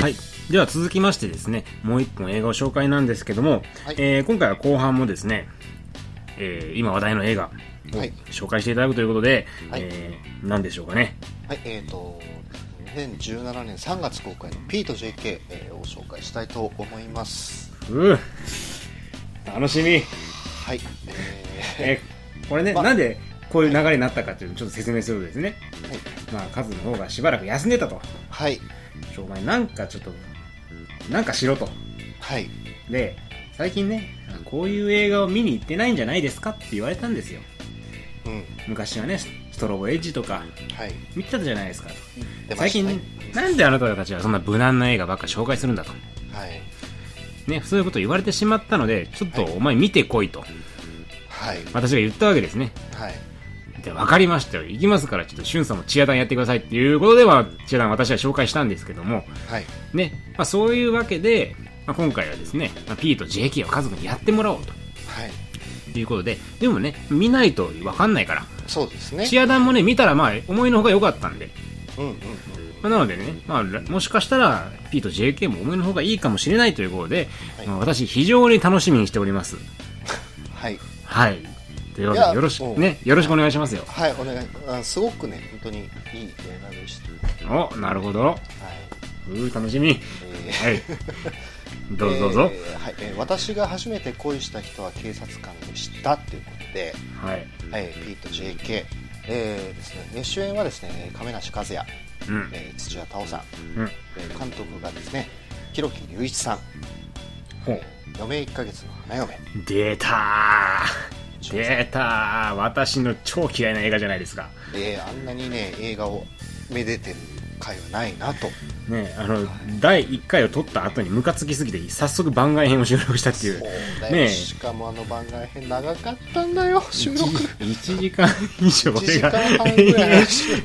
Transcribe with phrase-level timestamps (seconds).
[0.00, 0.52] はい。
[0.52, 5.48] では続きましてですね、もう一本映画を紹介なんですけども、はいえー今回は後半もですね、
[6.38, 7.50] えー今話題の映画
[7.94, 11.16] をはい紹介していただくということで、はいえー何でしょうかね？
[11.48, 12.20] はい、えー、と
[12.94, 18.18] 2017年3月公開の P と JK、えーを紹介したいと思いますうー
[19.46, 20.02] 楽しみ。
[20.64, 20.80] はい。
[21.78, 22.14] ええー
[22.48, 23.18] これね、まなんで
[23.50, 25.98] こういう流れになったかっていうのをちょっと説明するとですね、ーはい、
[26.32, 28.00] まあ、カズの方がしばらく休んでたと。
[28.28, 28.60] はい。
[29.14, 30.10] ちょお前なんかちょっと、
[31.10, 31.68] なんかしろと。
[32.20, 32.48] はい。
[32.90, 33.16] で、
[33.56, 34.10] 最近ね、
[34.44, 37.40] こういう映画を見に行ってないんじゃないですかって言われたんですよ。
[38.26, 38.44] うん。
[38.66, 40.42] 昔はね、ストロボエッジとか
[40.76, 40.92] はい。
[41.14, 41.90] 見てたじゃないですか。
[42.48, 43.00] 出ま最近、
[43.34, 45.90] なんであなたたちはそんな無難な映画ばっか紹介するんだと。
[45.90, 46.73] はい
[47.46, 49.52] ね、そういうことを言われてしまったので、ちょっとはい。
[49.56, 51.58] お前見てこいと、はい。
[51.72, 52.72] 私が言ったわけですね。
[52.94, 53.14] はい。
[53.82, 54.64] で、わかりましたよ。
[54.64, 59.64] 行きますから、ちょっとシュンさんもチアダンやってくださいっていうことでは、チアダン私は紹介したんですけども、はい。
[59.92, 61.54] ね、まあそういうわけで、
[61.86, 65.92] まあ、今回はですね、まあ、P と JK を家族にやってもらおうはい。
[65.92, 69.28] ということで、でもね、見ないとわかんないから、そうですね。
[69.28, 71.50] チアダンもね、見たらまあ思いのほか良かったんで、
[71.98, 72.18] うんうんうん
[72.84, 79.56] まあなのでね、まあ、らもしかしたら P と JK も思いのほかいいかもしれないということで、はいまあ私非常に楽しみにしております。
[80.54, 81.38] はいはい。
[81.94, 83.84] というわけで、よろしく、ね、よろしくお願いしますよ。
[83.86, 85.92] はいお願いあすごくね本当にいい映
[86.62, 87.00] 画でし
[87.48, 88.20] たお、なるほど。
[88.20, 88.38] はい
[89.30, 89.88] うー、楽しみ。
[89.88, 90.82] えーはい。
[91.92, 92.50] どうぞどうぞ。
[92.52, 97.46] えーはいえー私が初めて恋した人は警察官でしたということで、はい。
[97.70, 98.84] はい、P と JK、
[99.26, 101.82] えーですね、えー主演はですね亀梨和也、
[102.28, 102.50] うん。
[102.52, 103.40] えー土屋太鳳さん、
[103.80, 103.90] うん。
[104.16, 105.28] えー監督がですね
[105.72, 106.58] 広木隆一さん
[107.66, 107.80] ほう。
[108.16, 114.48] 余命1ヶ月の花嫁出たー出たー私の超嫌いな映画じゃないですか。
[114.74, 116.24] えーあんなにね映画を
[116.70, 117.16] めでてる
[117.64, 118.48] 回はないなと。
[118.88, 119.48] ねあの、
[119.80, 123.60] 第1回を撮った後にムカつきすぎて、早速番外編を収録したっていう。
[123.60, 124.28] そうねえ。
[124.28, 127.24] しかもあの番外編長かったんだよ収録。
[127.24, 128.28] 1時間
[128.60, 129.32] 以上1時俺が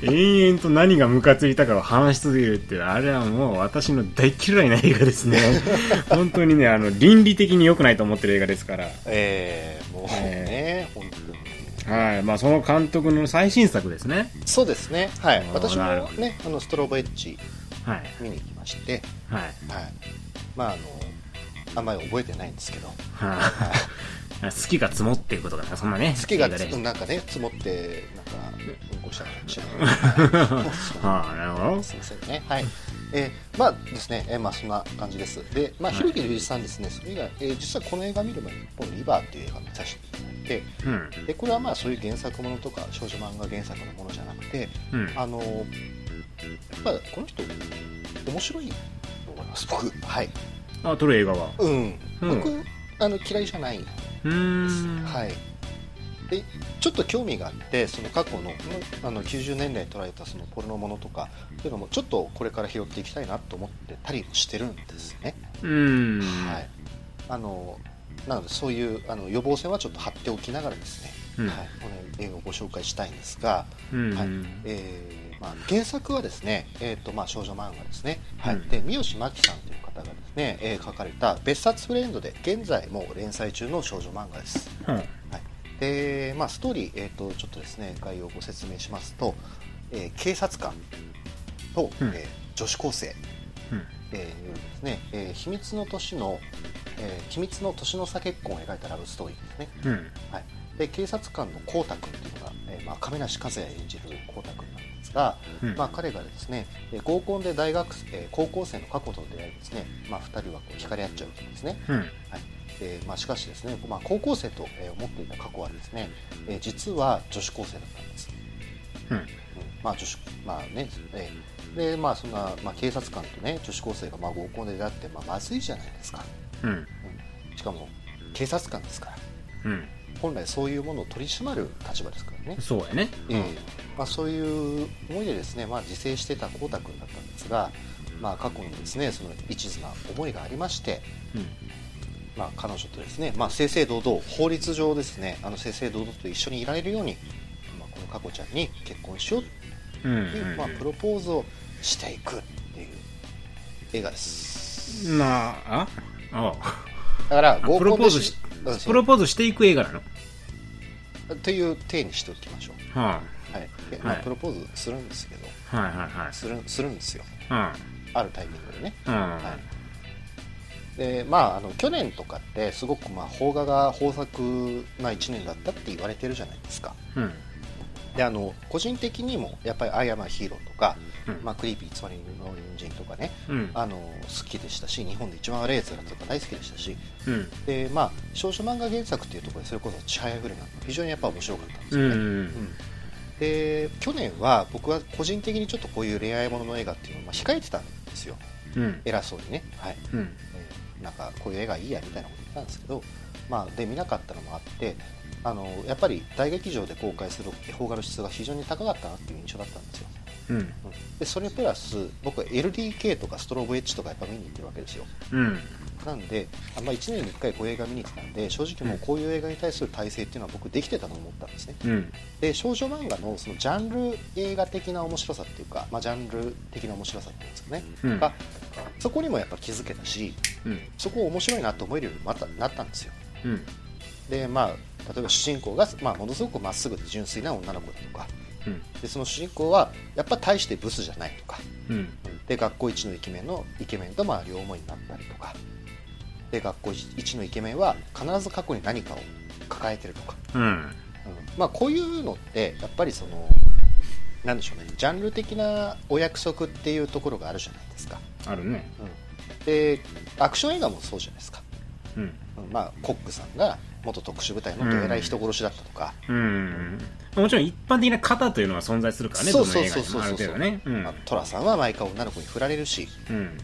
[0.03, 5.39] 延々と何がムカついたかを話し続けるっていうあれはもう私の大嫌いな映画ですね。
[6.09, 8.89] 本当にねあの倫理的に良くないと思ってる映画ですから。
[9.05, 11.59] えーもうね、本当に
[11.89, 12.23] はい。
[12.23, 14.31] まあその監督の最新作ですね。
[14.45, 15.09] そうですね。
[15.19, 15.45] はい。
[15.53, 15.83] 私も
[16.17, 17.38] ねあのストロボエッジ
[17.85, 18.03] はい。
[18.22, 19.01] 見に行きまして。
[19.29, 19.41] はい。
[19.41, 19.53] はい。
[20.55, 20.78] まああの
[21.75, 22.88] あんまり覚えてないんですけど。
[23.13, 26.59] はい好きが積もっていうことかなそんなね好きがなん
[26.95, 28.31] かね積もってなんか
[28.94, 29.85] うんこしたかもしれない。
[29.85, 30.63] は
[31.33, 31.83] あなるほど。
[31.83, 32.41] すいませんね。
[32.47, 32.66] はい。
[33.11, 35.44] えーまあですね、えーまあそんな感じです。
[35.53, 36.01] でまあはい。
[36.01, 36.89] 広木隆一さんですね。
[36.89, 41.25] それ以外、えー実はこの映画見る前に「日本リバー」っていう映画を見させていただいてうん。
[41.25, 45.11] でこれはまあそういう原作ものとか少女漫画原作のものじゃなくてうん。
[45.16, 45.44] あのや
[46.79, 47.44] っぱこの人
[48.31, 48.75] 面白いと
[49.33, 49.89] 思います僕。
[50.05, 50.29] はい。
[50.83, 51.51] あ撮る映画は。
[51.57, 52.29] うん、うん。
[52.39, 52.63] 僕
[52.99, 53.79] あの嫌いじゃない、
[55.06, 55.34] はい。
[56.30, 56.44] で
[56.80, 58.52] ちょっと興味があってその過去の
[59.03, 66.22] あの90年代に捉えたそのポルノものとかっていうのもちょっとこれから拾っていきたいなと思ってたりもしてるんですね、うーん。
[66.22, 66.69] はい。
[67.29, 67.79] あの
[68.28, 71.47] なのでそういうあの予防線はちょっと張っておきながらですね、うん。
[71.47, 74.13] はい、この映画をご紹介したいんですが、うん。
[74.16, 74.28] はい。
[74.66, 78.55] えーまあ、原作はですね、えーとまあ、少女漫画ですね、はい。
[78.55, 84.95] うんで三好真紀さんという方がですね、えー書かれた「別冊フレンド」で現在もう連載中の少女漫画です、うん。
[84.95, 85.05] はい。
[85.79, 89.33] でまあ、ストーリー、えー、とちょっとですね概要をご説明しますと、
[89.91, 90.73] えー警察官
[91.73, 92.07] と、うん。
[92.09, 93.16] えー女子高生、
[93.72, 93.88] うん。
[94.11, 96.39] えーによるですね、えー秘密の年の、
[96.97, 99.69] えー秘密の年の差結婚を描いたラブストーリーですね。
[99.85, 100.11] うん。
[100.31, 100.44] はい、
[100.79, 104.03] で警察官のコウタ君というのが、えーまあ、亀梨和也演じる
[104.34, 105.75] コウタ君なんですが、うん。
[105.75, 111.97] まあ、彼がですねえー合コンで大学生、えー高校生の過去と出会いですね、まあ、2人はこう惹かれ合っちゃうわけですね、うん。
[111.97, 112.07] はい。
[112.79, 116.09] でまあ、しかしですね、まあ、高校生と、えー思っていた過去はですね、
[116.47, 118.29] えー実は女子高生だったんです、
[119.11, 119.17] うん。
[119.17, 119.28] うん。
[119.84, 126.23] まあ女子まあねえーでまあそんな、まあ、警察官とね女子高生がまあ合コンで出会って、まあ、まずいじゃないですか、
[126.64, 126.70] うん。
[126.70, 126.87] うん。
[127.58, 127.90] しかも
[128.34, 129.72] 警察官ですから。
[129.72, 129.90] うん
[130.21, 133.09] 本来そういうものを取り締まる立場ですからね、そうやね。
[133.29, 133.43] ええ。
[133.97, 137.71] まあ、そういう思いでですね、まあ、自制してた浩太君だったんですが、
[138.21, 141.01] まあ、過去にですねその一途な思いがありまして、
[141.35, 141.45] うん。
[142.37, 147.17] まあ、彼女とですね、まあ、正々堂々法律上ですねあの正々堂々と一緒にいられるように、
[147.77, 150.31] まあ、この佳子ちゃんに結婚しよううんうん。
[150.31, 151.43] という、まあ、プロポーズを
[151.81, 152.41] していくっ
[152.73, 152.87] ていう
[153.93, 155.09] 映画です。
[155.09, 155.87] まあ？
[156.31, 156.85] ああ。
[157.29, 158.35] だから合コンでポーズし
[158.85, 160.02] プロポーズしていく映画なの
[161.44, 163.22] という体にしておきましょう、は
[163.53, 163.70] はい。
[163.91, 164.23] でまあはい。
[164.23, 165.47] プロポーズするんですけど。
[165.47, 166.34] いはいはいはい。
[166.34, 167.23] するするんですよ。
[167.52, 167.72] うん。
[168.14, 169.14] あるタイミングでね、うん。
[169.14, 169.56] は
[170.96, 174.41] い、でまああの去年とかってすごくまあ邦画が豊作
[175.00, 176.96] な1年だったって言われてるじゃないですか。
[177.16, 177.34] うん
[178.16, 180.97] であの個人的にもやっぱり「アイアムヒーロー」とか、
[181.28, 181.40] うん。
[181.44, 183.72] まあ、クリーピー偽りの隣人とかねうん。
[183.73, 186.97] あの好きでしたし日本で一番悪い奴らとか大好きでしたし
[187.28, 187.50] うん。
[187.66, 192.76] でまあ少女漫画原作っていうところでそれこそ「ちはやふる」なんか非常にやっぱ面白かったんですよね、うんうん
[193.40, 198.35] で去年は僕は個人的にちょっとこういう恋愛ものの映画っていうのをまあ控えてたんですよ。
[198.76, 199.02] うん。
[199.05, 199.64] 偉そうにね。
[199.78, 200.35] はい、うん。
[200.55, 203.02] えーなんかこういう映画いいやみたいなこと言ったんですけど
[203.50, 204.96] まあで見なかったのもあって
[205.43, 210.08] あのやっぱり大劇場で公開する邦画の質が非常に高かったなっていう印象だったんですよ。
[210.49, 210.58] うん。
[210.58, 210.66] うん。
[211.20, 215.05] でそれプラス僕は LDK とかストロボエッジとかやっぱ見に行ってるわけですよ。
[215.31, 215.59] うん。
[216.05, 216.47] なんで、
[216.78, 221.76] あまあ、1年に1回こういう映画見に行ってたんで正直もうこういう映画に対する体制っていうのは僕できてたと思ったんですね。
[221.85, 222.14] うん。
[222.41, 228.20] で少女漫画のそのジャンル映画的な面白さっていうか、まあ、ジャンル的な面白さっていうんですかね、うん。
[228.20, 228.34] が
[228.99, 230.34] そこにもやっぱ気づけたし
[230.66, 230.79] うん。
[230.97, 233.14] そこを面白いなと思えるようにまたなったんですよ。
[233.46, 233.61] うん
[234.29, 234.67] でまあ
[235.14, 238.28] 例えば主人公が、まあ、ものすごくまっすぐで純粋な女の子だとか。
[238.67, 238.81] うん。
[239.02, 241.59] でその主人公はやっぱ大してブスじゃないとか。
[241.90, 242.09] うん。
[242.47, 245.55] で学校一のイケメンのイケメンとまあ両思いになったりとか。
[246.52, 249.17] で学校一のイケメンは必ず過去に何かを
[249.67, 250.61] 抱えてるとか、うん。
[250.61, 250.91] うん。
[251.58, 253.47] まあこういうのってやっぱりその
[254.43, 258.89] なんでしょうねジャンル的なお約束っていうところがあるじゃないですか、あるね。
[259.00, 260.00] うん、で
[260.38, 261.62] アクション映画もそうじゃないですか、
[262.17, 262.24] うん。
[262.24, 262.72] うん。
[262.72, 266.98] まあ、コックさんが元特殊部隊のどえらい人殺しだったとか、うん。
[267.36, 270.81] もちろん一般的な型というのは存在するからねそうどの映画にもある程度ね。
[270.86, 271.03] うん。
[271.03, 273.57] まあトラさんは毎回女の子に振られるしうん。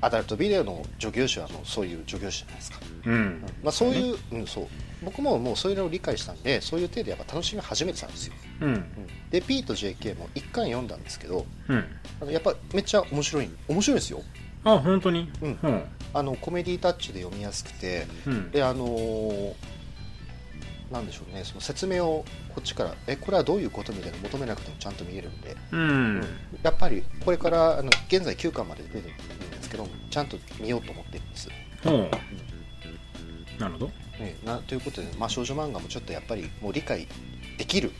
[0.00, 3.44] アダルトビデオの助業種はもうそういう助業種じゃないですか、うん。
[3.62, 4.66] まあ、そういう、うん、そう。
[5.04, 8.68] 僕ももうそういうのを理解したんでそういう程度やっぱ楽しみ始めてたんですよ、うん。
[8.74, 8.84] うん、
[9.30, 11.84] で P と JK も一巻読んだんですけどうん。
[12.20, 14.22] あのやっぱめっちゃ面白い面白いですよ。
[14.64, 15.30] あ本当に？
[15.40, 15.58] うん。
[15.62, 15.82] うん。
[16.14, 18.50] あのコメディタッチで読みやすくてうん。
[18.50, 19.54] であのー
[20.92, 21.42] なんでしょうね。
[21.44, 22.24] その説明を
[22.54, 26.24] こっちからえこれはどういうことみたいなの求めなくてもちゃんと見えるんで、うん。
[26.62, 29.04] やっぱりこれからあの現在9巻まで出てるん
[29.50, 31.48] ですけどちゃんと見ようと思ってるんです、
[31.82, 32.10] ほう。
[33.60, 33.86] なるほど。
[34.18, 37.08] ね、なということで、まあ、少女漫画もちょっとやっぱりもう理解
[37.58, 37.92] できる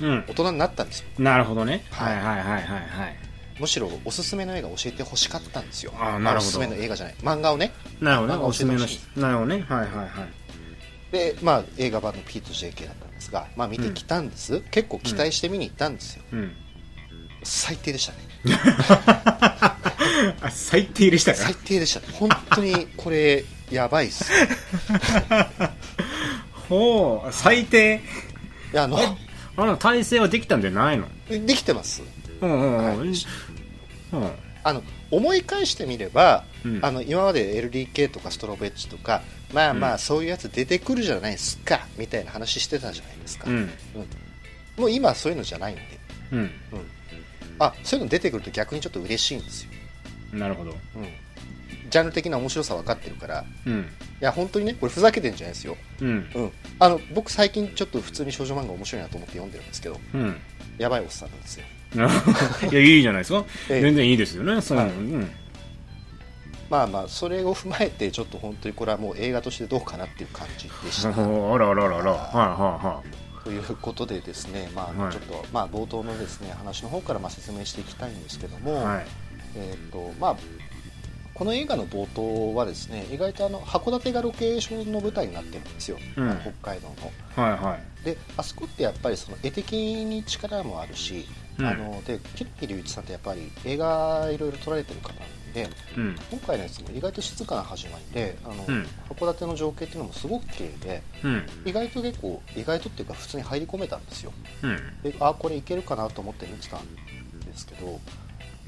[0.00, 0.24] うん。
[0.28, 1.06] 大人になったんですよ。
[1.18, 1.84] なるほどね。
[1.90, 3.16] ははいいはいはいはいはい。
[3.60, 5.92] むしろおすすめの映画教えてほしかったんですよ。
[5.96, 6.48] あーなるほど。
[6.48, 7.14] おすすめの映画じゃない。
[7.22, 7.72] 漫画をね。
[8.00, 8.44] なるほどね。
[8.44, 8.80] おすすめの
[9.16, 9.64] なるほどね。
[9.68, 10.43] はいはいはい
[11.14, 16.52] で、まあ、映画版の P と JK だったんですが、まあ、見てきたんです、結構期待して見に行ったんですよ、うん。
[17.44, 18.18] 最低でしたね。
[20.42, 21.38] あ最低でしたか？
[21.38, 22.06] 最低でしたね。
[22.12, 24.30] 本当にこれやばいっす。
[26.68, 28.00] ほう最低？
[28.72, 28.98] いやあの
[29.56, 31.06] あの体制はできたんじゃないの？
[31.28, 32.02] できてます。
[32.40, 32.84] うんうんうん。
[32.86, 32.98] はい。
[32.98, 34.30] うん
[34.64, 36.80] あの思い返してみれば、うん。
[36.82, 39.22] あの今まで LDK とかストロベッジとか
[39.52, 39.98] まあまあうん。
[39.98, 43.56] そういうやつ出てくるじゃないですかみたいな話してたじゃないですか、うん。
[43.56, 43.68] うん。
[44.76, 45.82] もう今はそういうのじゃないんで、
[46.32, 46.38] うん。
[46.38, 46.50] うん、
[47.58, 49.70] あそういうの出てくると逆にちょっと嬉しいんですよ、
[50.32, 50.70] なるほど。
[50.70, 50.76] うん、
[51.90, 53.44] ジャンル的な面白さ分かってるから。
[53.66, 53.86] いうん。
[54.20, 56.08] や本当にねこれふざけてんじゃないですよ、うん。
[56.34, 60.00] うん、あの僕最近ちょっと普通に少女漫画面白いなと思って読んでるんですけど。
[60.14, 60.36] うん。
[60.78, 61.64] やばいおっさんなんですよ
[62.70, 63.44] いやいいじゃないですか。
[63.70, 63.80] ええ。
[63.80, 64.60] 全然いいですよね。
[64.60, 65.30] そのはいうん。
[66.70, 71.10] まあまあそれを踏まえてちょっと本当にこれはもう映画としてどうかなっていう感じでした。
[71.14, 71.96] あらあらあら。
[71.98, 72.18] あらは
[72.82, 73.02] いは
[73.44, 75.12] ということでですね、まあ、はい。
[75.12, 78.84] ちょっと、まあ、冒頭のですね話の方からまあ説明していきたいんですけども、いはい。
[78.84, 79.06] はい
[79.56, 80.36] えーとまあ、
[81.34, 86.40] この映画の冒頭はですね意外とあの函館がロケーションの舞台になってるんですよ、うん。
[86.40, 86.88] 北海道
[87.36, 87.42] の。
[87.44, 88.04] はいはい。
[88.04, 91.26] であそこってやっぱりその絵的に力もあるし、
[91.58, 91.66] うん。
[91.66, 96.16] あので木木隆一さんってやっぱり映画いろいろ撮られてる方なんでうん。
[96.30, 98.86] 今回のやつも意外と静かな始まりであの、うん。
[99.10, 101.46] 函館の情景っていうのもすごく綺麗でうん。
[101.64, 104.32] 意外と結構意外とっていうか普通に入り込めたんですよ。
[104.62, 104.76] うん。
[105.02, 106.80] であこれいけるかなと思って見てたん
[107.44, 108.00] ですけど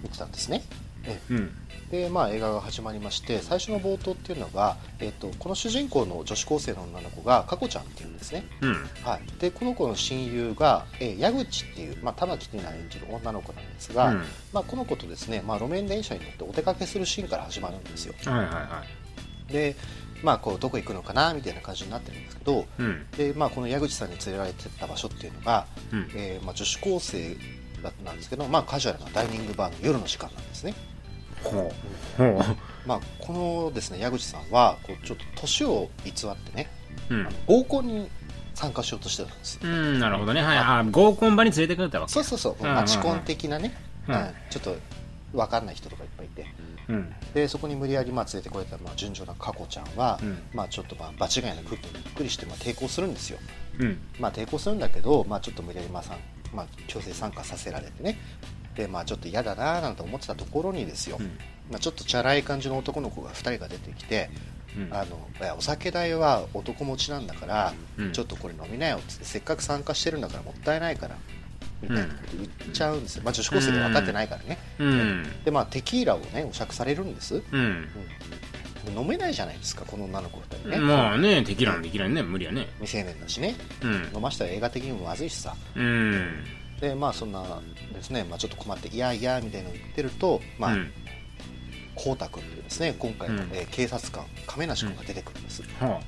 [0.03, 0.63] 見てたんですね。
[1.05, 1.21] え。
[1.31, 8.45] うんでまあ映画が始まりまして最初の冒頭っていうのが、えっとこの主人公の女子高生の女の子が佳子ちゃんっていうんですね。
[8.61, 8.73] うん。
[9.05, 14.23] はい、でこの子の親友が、えー矢口っていう、まあ、玉木ティナ演じる女の子なんですが、うん。
[14.53, 18.15] まあ、この子とですね、まあ、路面電車に乗ってお出かけするシーンから始まるんですよ。
[18.25, 18.85] はいはいは
[19.49, 19.53] い。
[19.53, 19.77] で、
[20.23, 23.07] まあ、こうどこ行くのかなみたいな感じになってるんですけどうん。
[23.17, 26.11] で、まあ、この矢口さんに連れられてった場所っていうのが、うん。
[26.15, 27.37] えーまあ、女子高生
[27.83, 30.75] だったんですけど、まあ、カジュアルなダイニングバーの夜の時間なんですね、
[31.47, 31.73] ほ
[32.19, 32.45] うほ
[32.87, 36.71] まあ、このですね矢口さんはこうちょっと年を偽ってね
[37.11, 37.29] ううん。
[37.47, 38.09] 合コンに
[38.55, 39.61] 参加しようとしてたんですよ。
[39.65, 40.43] うんなるほどね。
[40.43, 40.59] はい。
[40.59, 42.57] あ合コン場に連れてくれたわけそうそうそう。
[42.61, 43.77] うんマチコン的なね、
[44.09, 44.15] うん。
[44.15, 44.77] うんちょっと
[45.33, 46.47] 分かんない人とかいっぱいいて。
[46.89, 47.13] うん。
[47.35, 50.39] でそこに無理やりまあ連れてこられたまあ順調な佳子ちゃんは、うん。
[50.55, 53.39] まあ、ちょっとまあ場違いな空気にびっくりしてまあ抵抗するんですよ、
[53.81, 53.99] うん。
[54.19, 56.19] まあ、抵抗するんだけど、まあ、ちょっと無理やりまあさん、
[56.55, 58.19] まあ、強制参加させられてね
[58.77, 61.27] で、まあ、ちょっと嫌だなーなんて思ってたところにですよ、うん。
[61.71, 64.31] まあ、ちょっとチャラい感じの男の子が2人が出てきて、
[64.77, 64.95] うん。
[64.95, 65.19] あの
[65.57, 68.13] お酒代は男持ちなんだから、うん。
[68.13, 71.17] ちょっとこれ飲みなよってせっかく参加してるんだからもったいないから
[71.83, 75.25] みたいなこと言っちゃうんですよ、まあ、女子高生で分かってないからね、うん。
[75.45, 77.89] でまあテキーラをねお酌されるんです、うん。
[78.89, 82.69] うん、飲めないじゃないですかこの女の子2人ね、まあねテキーラのできないね無理やね。
[82.81, 83.57] 未成年だしね。
[83.83, 84.11] うん。
[84.15, 85.55] 飲ましたら映画的にもまずいしさ。
[85.75, 86.45] うん
[86.81, 87.43] でまあそんな
[87.93, 90.93] ですね、まあ、ちょっと困っていやいやみたいなの言ってるとまあうん。
[91.95, 93.51] こうたくんというですね今回の、うん。
[93.53, 96.01] えー警察官亀梨君が出てくるんです、は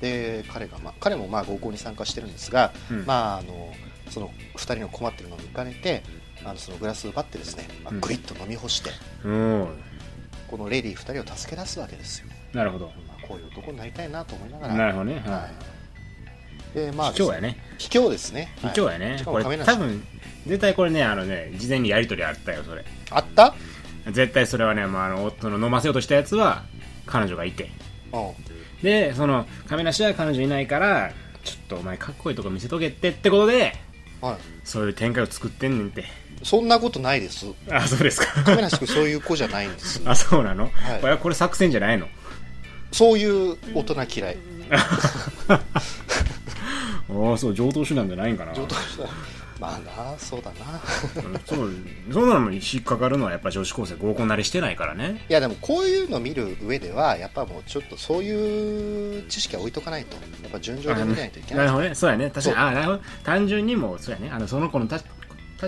[0.00, 3.06] で彼が、まあ、彼もまあ合コンに参加してるんですが、うん。
[3.06, 3.72] まああの
[4.10, 6.02] その2人の困ってるのを見かねて
[6.44, 8.00] あのそのグラスを奪ってですね、まあうん。
[8.00, 8.90] グイッと飲み干して、
[9.22, 9.28] こ
[10.56, 12.86] のレディー2人を助け出すわけですよ、なるほど。
[13.06, 14.74] まあ、こういう男になりたいなと思いながら。
[14.74, 15.22] なるほどね。
[15.24, 15.79] は、はい
[16.74, 17.56] でまあい卑怯やね。
[17.78, 18.52] 卑怯ですね。
[18.60, 19.22] 卑怯やね。
[19.24, 20.02] これ多分
[20.46, 22.84] 絶対これねあのね事前にやり取りあったよそれ。
[23.10, 23.54] あった？
[24.10, 26.64] 絶対それはね、まあ、あの夫の飲ませようとしたやつは
[27.06, 27.70] 彼女がいて。
[28.12, 28.82] うん。
[28.82, 31.12] でその亀梨は彼女いないから
[31.44, 33.74] ちょっとお前かっこいいとこ見せとけってってことで
[34.22, 36.04] はい、そういう展開を作ってんねんって。
[36.42, 37.46] そんなことないです。
[37.70, 38.42] あそうですか。
[38.44, 40.02] 亀梨君そういう子じゃないんです。
[40.06, 41.18] あそうなの、はい。
[41.18, 42.06] これ作戦じゃないの？
[42.92, 44.36] そういう大人嫌い
[47.12, 48.54] ああそう上等手段じゃないんかな。
[48.54, 49.04] 上等した
[49.60, 49.78] まあ
[50.12, 50.80] なそうだな。
[51.44, 51.70] そう
[52.10, 55.24] そうなのに引っかかるのはやっぱ女子高生合コン慣れしてないからね。
[55.28, 60.16] いやでもこういうの見る上ではやっぱもうちょっとそういう知識は置いとかないと。
[60.42, 61.66] やっぱ順序で見ないといけない。
[61.66, 61.94] なるほどね。
[61.94, 62.30] そうやね。
[62.30, 62.56] 確かに。
[62.56, 63.00] あなるほど。
[63.22, 64.30] 単純にもうそうやね。
[64.32, 64.98] あのその子のた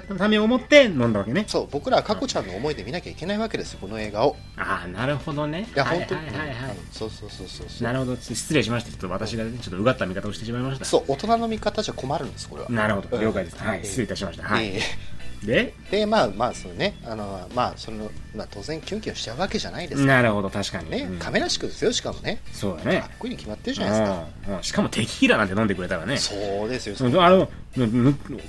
[0.01, 1.45] たためを思って飲んだわけね。
[1.47, 4.37] そう僕らは佳子ちゃんの思いで見なきゃいけないわけですよこの映画を。
[4.57, 5.69] ああなるほどね。
[5.75, 6.49] いやはい本当に、はいはい。
[6.49, 7.85] はいうそうそうそうそう。
[7.85, 8.17] なるほど。
[8.17, 8.91] 失礼しました。
[8.91, 10.85] ちょっと私がねちょっとうがった見方をしてしまいました。
[10.85, 12.71] そう大人の見方じゃ困るんですこれは。
[12.71, 13.17] なるほど。
[13.17, 13.23] うん。
[13.23, 13.57] 了解です。
[13.59, 13.79] はい。
[13.79, 13.85] ええ。
[13.85, 14.45] 失礼いたしました。
[14.45, 14.67] はい。
[14.67, 14.81] え
[15.47, 16.95] でえでまあまあそのね。
[17.05, 20.07] あのまあその、まあ、当然キュンキュンしちゃうわけじゃないですか。
[20.07, 20.91] なるほど確かに。
[20.91, 21.19] ね、うん。
[21.19, 22.41] 亀梨君ですよしかもね。
[22.53, 23.01] そうだね。
[23.01, 24.27] かっこいいに決まってるじゃないですか。
[24.49, 24.63] うんうん。
[24.63, 26.17] しかもテキーラなんて飲んでくれたらね。
[26.17, 26.35] そ
[26.65, 27.49] うですよあの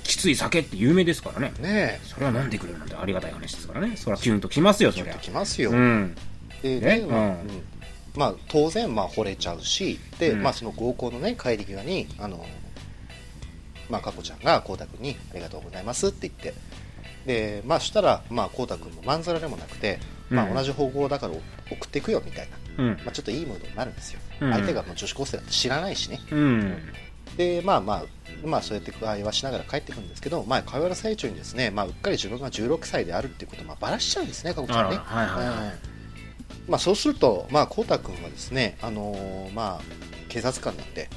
[0.02, 1.52] きつい酒って有名ですからね。
[1.60, 3.96] ねそれは飲んでくれるなんてありがたい話ですからね。
[3.96, 5.06] それはキュンときますよそりゃ。
[5.06, 6.16] えキュンときますよ、うん。
[6.62, 7.20] でねあうん。
[7.20, 7.38] うん。
[8.14, 10.42] まあ、当然まあ惚れちゃうしで、うん。
[10.42, 12.46] まあ、その合コンの、ね、帰り際にあの、
[13.90, 16.54] まあ、佳子ちゃんがこうたくんに「ありがとうございます」って言って
[17.26, 19.98] でまあしたらまあこうたくんもまんざらでもなくて、
[20.30, 20.54] まあ、うん。
[20.54, 21.34] 同じ方向だから
[21.70, 22.90] 送っていくよみたいな、うん。
[23.04, 24.52] まあ、ちょっといいムードになるんですよ、うん。
[24.52, 26.20] 相手がもう女子高生だって知らないしね。
[26.30, 26.78] うん。
[27.36, 28.04] でまあまあ
[28.46, 34.96] まあそうやって会話しながら帰ってくるんですけど、まあ、会話の最中にですね、まあ、うっかり自分が16歳であるっていうことをまあばらしちゃうんですね、かこちゃんね。
[34.96, 35.72] はいはいはいうん。
[36.68, 39.80] まあ、そうすると、まあ、こうたくんはですね、あのーまあ、
[40.28, 41.08] 警察官なんで、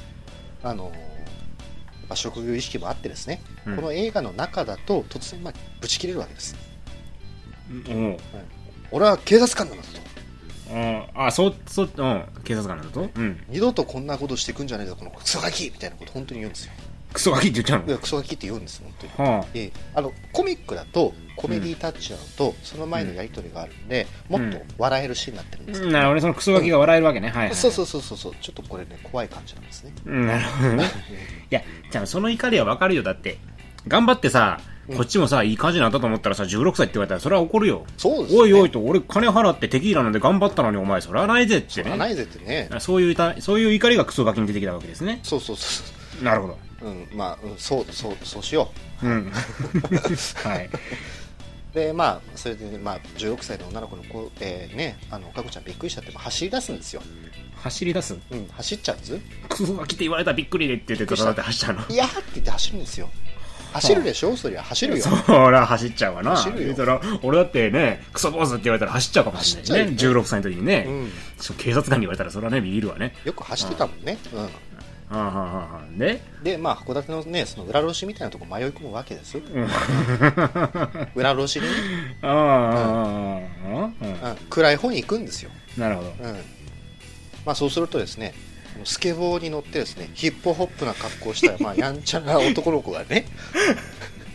[0.64, 1.17] あのー
[2.10, 3.76] まあ、職業意識もあってですね、うん。
[3.76, 6.56] この映画の中だと突然、まあ、ぶち切れるわけです。
[7.90, 8.18] おう。
[8.92, 10.08] 俺は警察官なんだと。
[11.16, 11.90] ああそそうん。
[12.44, 13.10] 警察官なんだと？
[13.14, 13.44] うん。
[13.48, 16.74] 二度とこんなことしてくんじゃねえぞ、このクソガキみたいなこと本当に言うんですよ。
[17.18, 17.98] クソガキって言っちゃうの？
[17.98, 19.30] クソガキって言うんです、本当に。
[19.30, 25.82] はであのコミックだとコメディタッチなのと、その前のやり取りがあるんで、もっと笑えるシーンになってるんです。
[25.82, 26.22] よ、あなるほどね。
[26.22, 27.30] そのクソガキが笑えるわけね。
[27.30, 28.34] はいはいそうそうそうそうそう。
[28.40, 30.28] ちょっとこれね怖い感じなんですね、うん。
[30.28, 30.86] なるほどね。
[31.52, 33.04] いやじゃあその怒りはわかるよ。
[33.04, 33.38] だって
[33.88, 34.60] 頑張ってさ
[34.96, 37.86] こっちもさいい感じになったと思ったらさ16歳って言われたらそれは怒るよ。
[37.98, 38.40] そうですね。
[38.42, 41.82] おいおいと俺金払ってテキーラ飲んで頑張ったのにお前それはないぜって。
[41.82, 42.70] ねそらないぜってね。
[42.80, 45.20] そういうたそういう怒りがクソガキに出てきたわけですね。
[45.24, 45.84] そうそうそ
[46.24, 48.72] なるほどううんまあ、うん、そうそうそうしよ
[49.04, 49.08] う。
[49.08, 49.32] ん。
[50.44, 50.70] はい、う
[51.74, 57.02] でまあそれで、ね、まあ16歳の女の子の子、えー、ねあのかこちゃんびっくりしちゃってまあ走り出すんですよ。
[57.56, 58.14] 走り出す？
[58.14, 59.20] うん走っちゃうんです
[59.50, 61.88] クソガキって言われたらびっくりでって言ってただって走っちゃうの。
[61.90, 63.10] いやーって言って走るんですよ。
[63.74, 64.36] 走るでしょ？
[64.38, 65.04] そりゃ走るよ。
[65.28, 66.32] そら走っちゃうわな。
[66.38, 67.02] 走るよ。
[67.22, 69.78] 俺だってねクソ坊主って言われたら走っちゃうかもしれないね。
[69.84, 71.12] 走っちゃうよ16歳の時にね、うん。
[71.58, 73.14] 警察官に言われたらそれはねビビるわね。
[73.26, 74.48] よく走ってたもんね、うん、ああ
[75.10, 75.46] ははは
[75.80, 76.22] はね。
[76.44, 79.38] でまあ函館のねその裏路地みたいなとこ迷い込むわけです。
[79.38, 79.44] よ
[81.16, 81.68] 裏路地に。
[81.68, 83.50] ね、
[84.50, 85.52] 暗い方に行くんですよ。
[85.78, 86.36] なるほど、うん。
[87.46, 88.34] まあ、そうするとですね
[88.84, 93.26] スケボーに乗ってですねヒップホップな格好したまあやんちゃな男の子がね、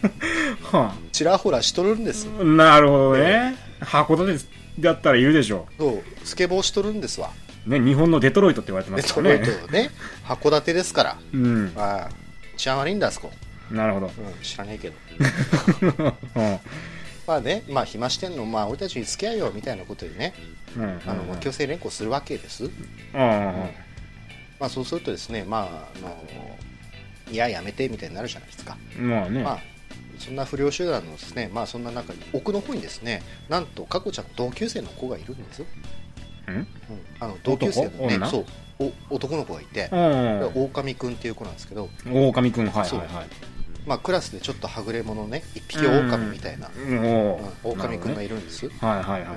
[1.12, 2.24] ちらほらしとるんです。
[2.24, 4.46] なるほどね、ね、函館
[4.80, 5.82] だったらいるでしょう。
[5.82, 7.30] そうスケボーしとるんですわ。
[7.66, 9.38] ね日本のデトロイトって言われてまデすからね。
[9.38, 9.90] トロイトね。
[10.24, 11.18] 函館ですから。
[11.32, 11.72] うん。
[11.76, 12.10] ああ
[12.56, 13.32] 治安悪いんだあそこ、
[13.70, 14.06] なるほど。
[14.06, 14.94] うん、知らねえけど。
[16.36, 16.58] うん。
[17.26, 20.34] まあねまあ暇してんのまあ俺たちに付き合いよみたいなことでね。
[20.76, 21.00] うん。
[21.06, 22.70] あの強制連行するわけです、うん。
[24.60, 26.58] まあそうするとですねまああの
[27.30, 28.76] いややめてみたいになるじゃないですか。
[28.98, 29.42] まあね。
[29.42, 29.72] まあ
[30.18, 35.66] そんな不良集団のですねまあそんな中に奥の方にですねなんと佳子ちゃんの同級生の子がいるんですよ、
[37.20, 38.44] あの同級生のねそう。
[39.10, 40.64] お男の子がいて、うん。
[40.64, 43.26] 狼くんっていう子なんですけど、狼くん、はいはいはい。
[43.86, 46.98] まあ、クラスでちょっとはぐれ者ね一匹狼みたいな、うん。
[46.98, 49.22] おうん、狼くんがいいるんです、はいはいはい。
[49.22, 49.28] うん。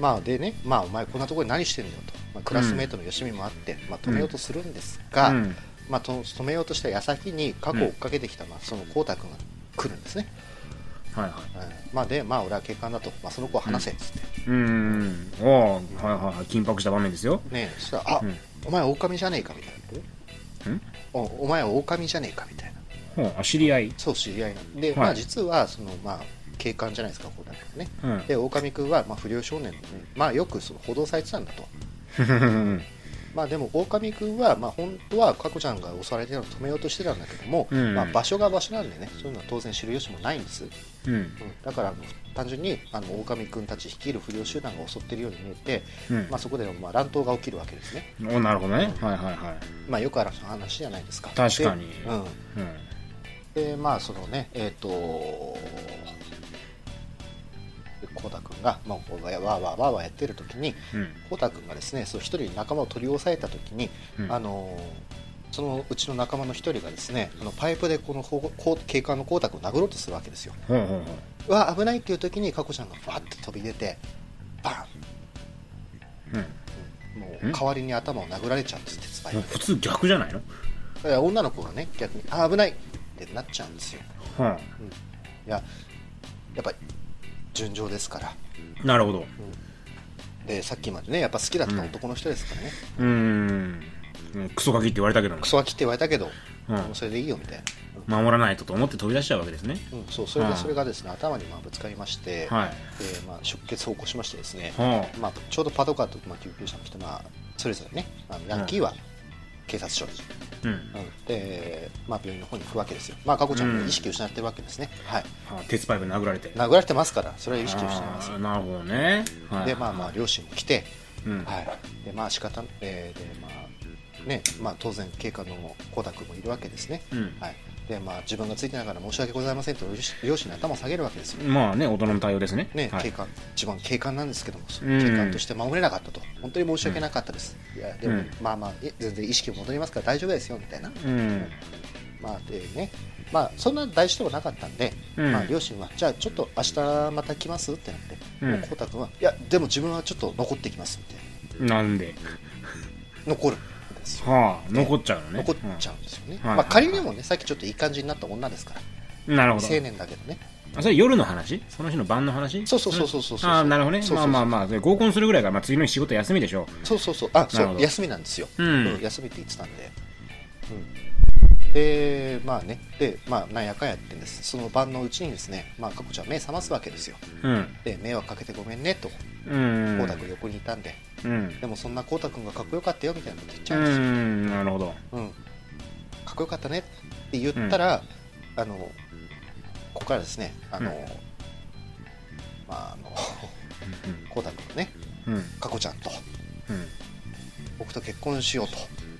[0.00, 5.56] まあでね、まあ、お前こんなところで何してんだよと、まあ、クラスメートのよしみもあって、まあ、止めようとするんですが、うん。
[5.88, 9.36] まあ、と止めようとした矢先に過去を追っかけてきた、まあ、その光太君が
[9.76, 10.26] 来るんですね、
[11.14, 11.66] はいはい。
[11.66, 15.32] うんまあ、で、まあ、俺は警官だと、まあ、その子を話せっつって、うん。
[15.40, 16.44] おおはいはいはい。
[16.46, 17.40] 緊迫した場面ですよ。
[17.50, 19.72] ねそしたら、あ、うんお前狼じゃねえかみたい
[20.66, 20.72] な。
[20.72, 20.80] ん？
[21.12, 22.80] おお前は狼じゃねえかみたいな。
[23.14, 23.94] ほうあ、知り合い。
[23.96, 26.20] そう、知り合いなんで、はいまあ、実は、その、まあ、
[26.58, 27.88] 警官じゃないですか、こうだね。
[28.02, 28.26] うん。
[28.26, 29.74] で、狼君は、まあ、不良少年
[30.16, 31.64] まあ、よくその報道されてたんだと。
[33.34, 40.64] まあ、でも、狼君は、まあ、本当は、佳子ちゃんが襲われてるのを止めようとしてたんだけども、うんまあ、場所が場所なんでね、そういうのは当然知る由もないんです。
[41.06, 41.14] うん。
[41.14, 41.30] うん、
[41.62, 41.96] だから、あの
[42.34, 48.14] 単純に、あの、狼君たち率いる不良集団が襲ってるように見えて、うんまあ、そこで、まあ、乱闘が起きるわけですね。
[48.20, 48.92] おなるほどね。
[49.00, 49.36] はいはいはい。
[49.88, 51.30] まあ、よくある話じゃないですか。
[51.34, 52.20] 確かにでうん。
[52.20, 52.26] うん。
[53.54, 54.88] でまあそのねえっ、と
[58.14, 61.08] コ太君が、まあ、わーわーわーわーやってる時にうん。
[61.30, 64.32] コ太君がですねそう一人仲間を取り押さえた時に、うん。
[64.32, 70.54] あのーそのうちの仲間の一人がですねあのパイプでこのこう警官のコ太君を殴ろうとするわけですよ。
[70.66, 71.04] ほうほうほ
[71.46, 73.96] うわ危ないっていう時に佳子ちゃんがファッと飛び出て
[74.64, 74.84] バ
[76.32, 76.36] う。
[76.36, 76.40] うん。
[76.40, 77.50] ンもうん。
[77.50, 80.40] う代わりに頭を殴られちゃうんです鉄パ普通逆じゃないの？
[81.04, 82.74] でいや女の子がね逆にあ危ないっ
[83.16, 84.00] てなっちゃうんですよ、
[84.36, 84.90] はうん、い
[85.46, 85.62] や
[86.56, 86.76] やっぱり
[87.54, 88.28] 純情ですから。
[88.28, 89.24] あ、なるほど。
[90.46, 94.50] でさっきまでねやっぱ好きだった男の人ですからね、うーん。
[94.54, 95.40] クソガキって言われたけども。
[95.40, 96.28] クソガキって言われたけど、
[96.68, 96.94] うん。
[96.94, 97.62] それでいいよみたい
[98.08, 99.78] な、守らないとと思って飛び出しちゃうわけですね。
[99.92, 102.70] うん、そうそれはいがそれがですね頭にまあぶつかりまして、はい。
[102.70, 107.24] でまあ、出血を起こしましてですね、はまあ、ちょうどパトカーと、まあ、救急車の人、まあ、
[107.56, 108.92] それぞれねあのヤンキーは
[109.66, 110.14] 警察署に、あ。
[110.64, 110.72] うん。
[110.72, 110.80] うん。
[111.26, 116.50] でまあ、病院の方に行くわけですよ、まあ、佳子ちゃんも意識を失ってるわけですね、はい、はあ鉄パイプ殴られて。
[116.50, 117.34] 殴られてますから。
[117.36, 118.38] それは意識を失います。
[118.38, 119.24] なるほどね。
[119.50, 119.66] はい。
[119.66, 120.84] でまあまあ両親も来て、
[121.26, 121.44] うん。
[121.44, 127.36] はい、でまあ仕方、えーでまあねまあ、当然警官のコ太君もいるわけですね、うん。
[127.40, 127.56] はい
[127.88, 129.84] でまあ、自分がついてながら申し訳ございませんと
[130.22, 132.70] 両親に頭を下げるわけですよ、まあね、大人の対応ですね。
[132.74, 133.02] ねはい。
[133.02, 135.00] 警官自分は警官なんですけども、うん。
[135.00, 136.22] 警官として守れなかったと。
[136.40, 138.30] 本当に申し訳なかったです、いやでも、うん。
[138.40, 141.46] まあまあい全然意識戻りますから大丈夫ですよみたいな、うん。
[142.20, 142.90] まあでね。
[143.32, 145.32] まあ、そんな大事でもなかったんで、うん。
[145.32, 147.72] まあ、両親はじゃあちょっと明日また来ます？
[147.72, 148.50] ってなって、うん。
[148.52, 151.00] もうコ太君はいやでも自分はちょっと残ってきます
[151.58, 151.74] みたいな。
[151.76, 152.14] なんで？
[153.26, 153.56] 残る。
[153.56, 153.58] ん
[154.04, 154.32] ですよ。
[154.32, 155.38] はあ、残っちゃうのね。
[155.38, 158.80] 残っちゃうんですよね、はいまあ、仮にもねさっきちょっといい感じになった女ですから
[159.28, 159.66] うんなるほど。
[159.66, 160.38] 青年だけどね。
[160.76, 161.62] あそれ夜の話？
[161.68, 162.66] その日の晩の話？
[162.66, 163.50] そうそうそうそうそうそう。
[163.50, 164.02] ああ、なるほどね。
[164.02, 166.66] そうそうそうまあまあまあ、合コンするぐらいが、まあ次の日仕事休みでしょ。
[166.82, 167.30] そうそうそう。
[167.32, 169.90] あそう休みなんですよ、うん休みって言ってたんで、
[170.70, 171.03] うん、
[171.74, 177.48] でまあねでまあなんやかんやってんですその晩のうちにですねまあ佳子ちゃん目覚ますわけですよう。
[177.48, 177.76] うん。
[177.82, 179.10] で迷惑かけてごめんねと
[179.48, 179.98] うん。
[179.98, 181.60] 光太君横にいたんでうん。
[181.60, 184.94] でもそんな光太君がかっこよかったよみたいなこと言っちゃううんですよ、ん、なるほど。
[185.12, 185.28] うん、
[186.24, 186.82] かっこよかったねっ
[187.32, 188.02] て言ったら、
[188.54, 188.90] あのこ
[189.94, 190.96] こからですねあの、うん
[192.68, 193.10] まああの
[194.28, 194.92] 光太君がね
[195.26, 195.34] うん。
[195.34, 195.44] うん。
[195.58, 196.10] 佳子ちゃんと
[196.70, 196.86] うん。
[197.80, 199.13] 僕と結婚しようとうんうん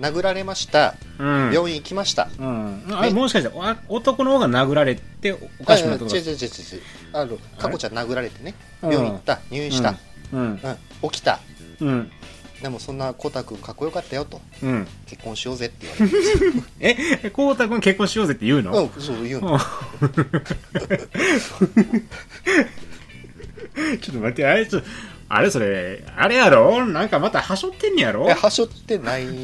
[0.00, 1.52] 殴られました、うん。
[1.52, 2.84] 病院行きました、うん。
[2.90, 6.46] あれ、もしかして、あ男の方が殴られておかしくなったとかあ違う違う違う違う。
[7.12, 8.54] あの佳子ちゃん殴られてね。
[8.82, 8.92] うん。
[8.92, 9.40] 病院行った。
[9.50, 9.94] 入院した、
[10.32, 10.40] うん。
[10.40, 10.58] うん。
[11.10, 11.40] 起きた。
[11.80, 12.10] うん。
[12.62, 14.40] でもそんな光太君かっこよかったよと。
[14.62, 14.86] うん。
[15.06, 16.62] 結婚しようぜって言われるんですよ
[17.24, 18.84] え、こうたくん結婚しようぜって言うの？
[18.84, 18.90] うん。
[19.00, 19.58] そう言うの。
[24.00, 24.82] ちょっと待って、あれ、ちょ
[25.32, 26.84] あれそれ、あれやろ？
[26.86, 28.28] なんかまたはしょってんねやろ？
[28.28, 29.40] えはしょってないん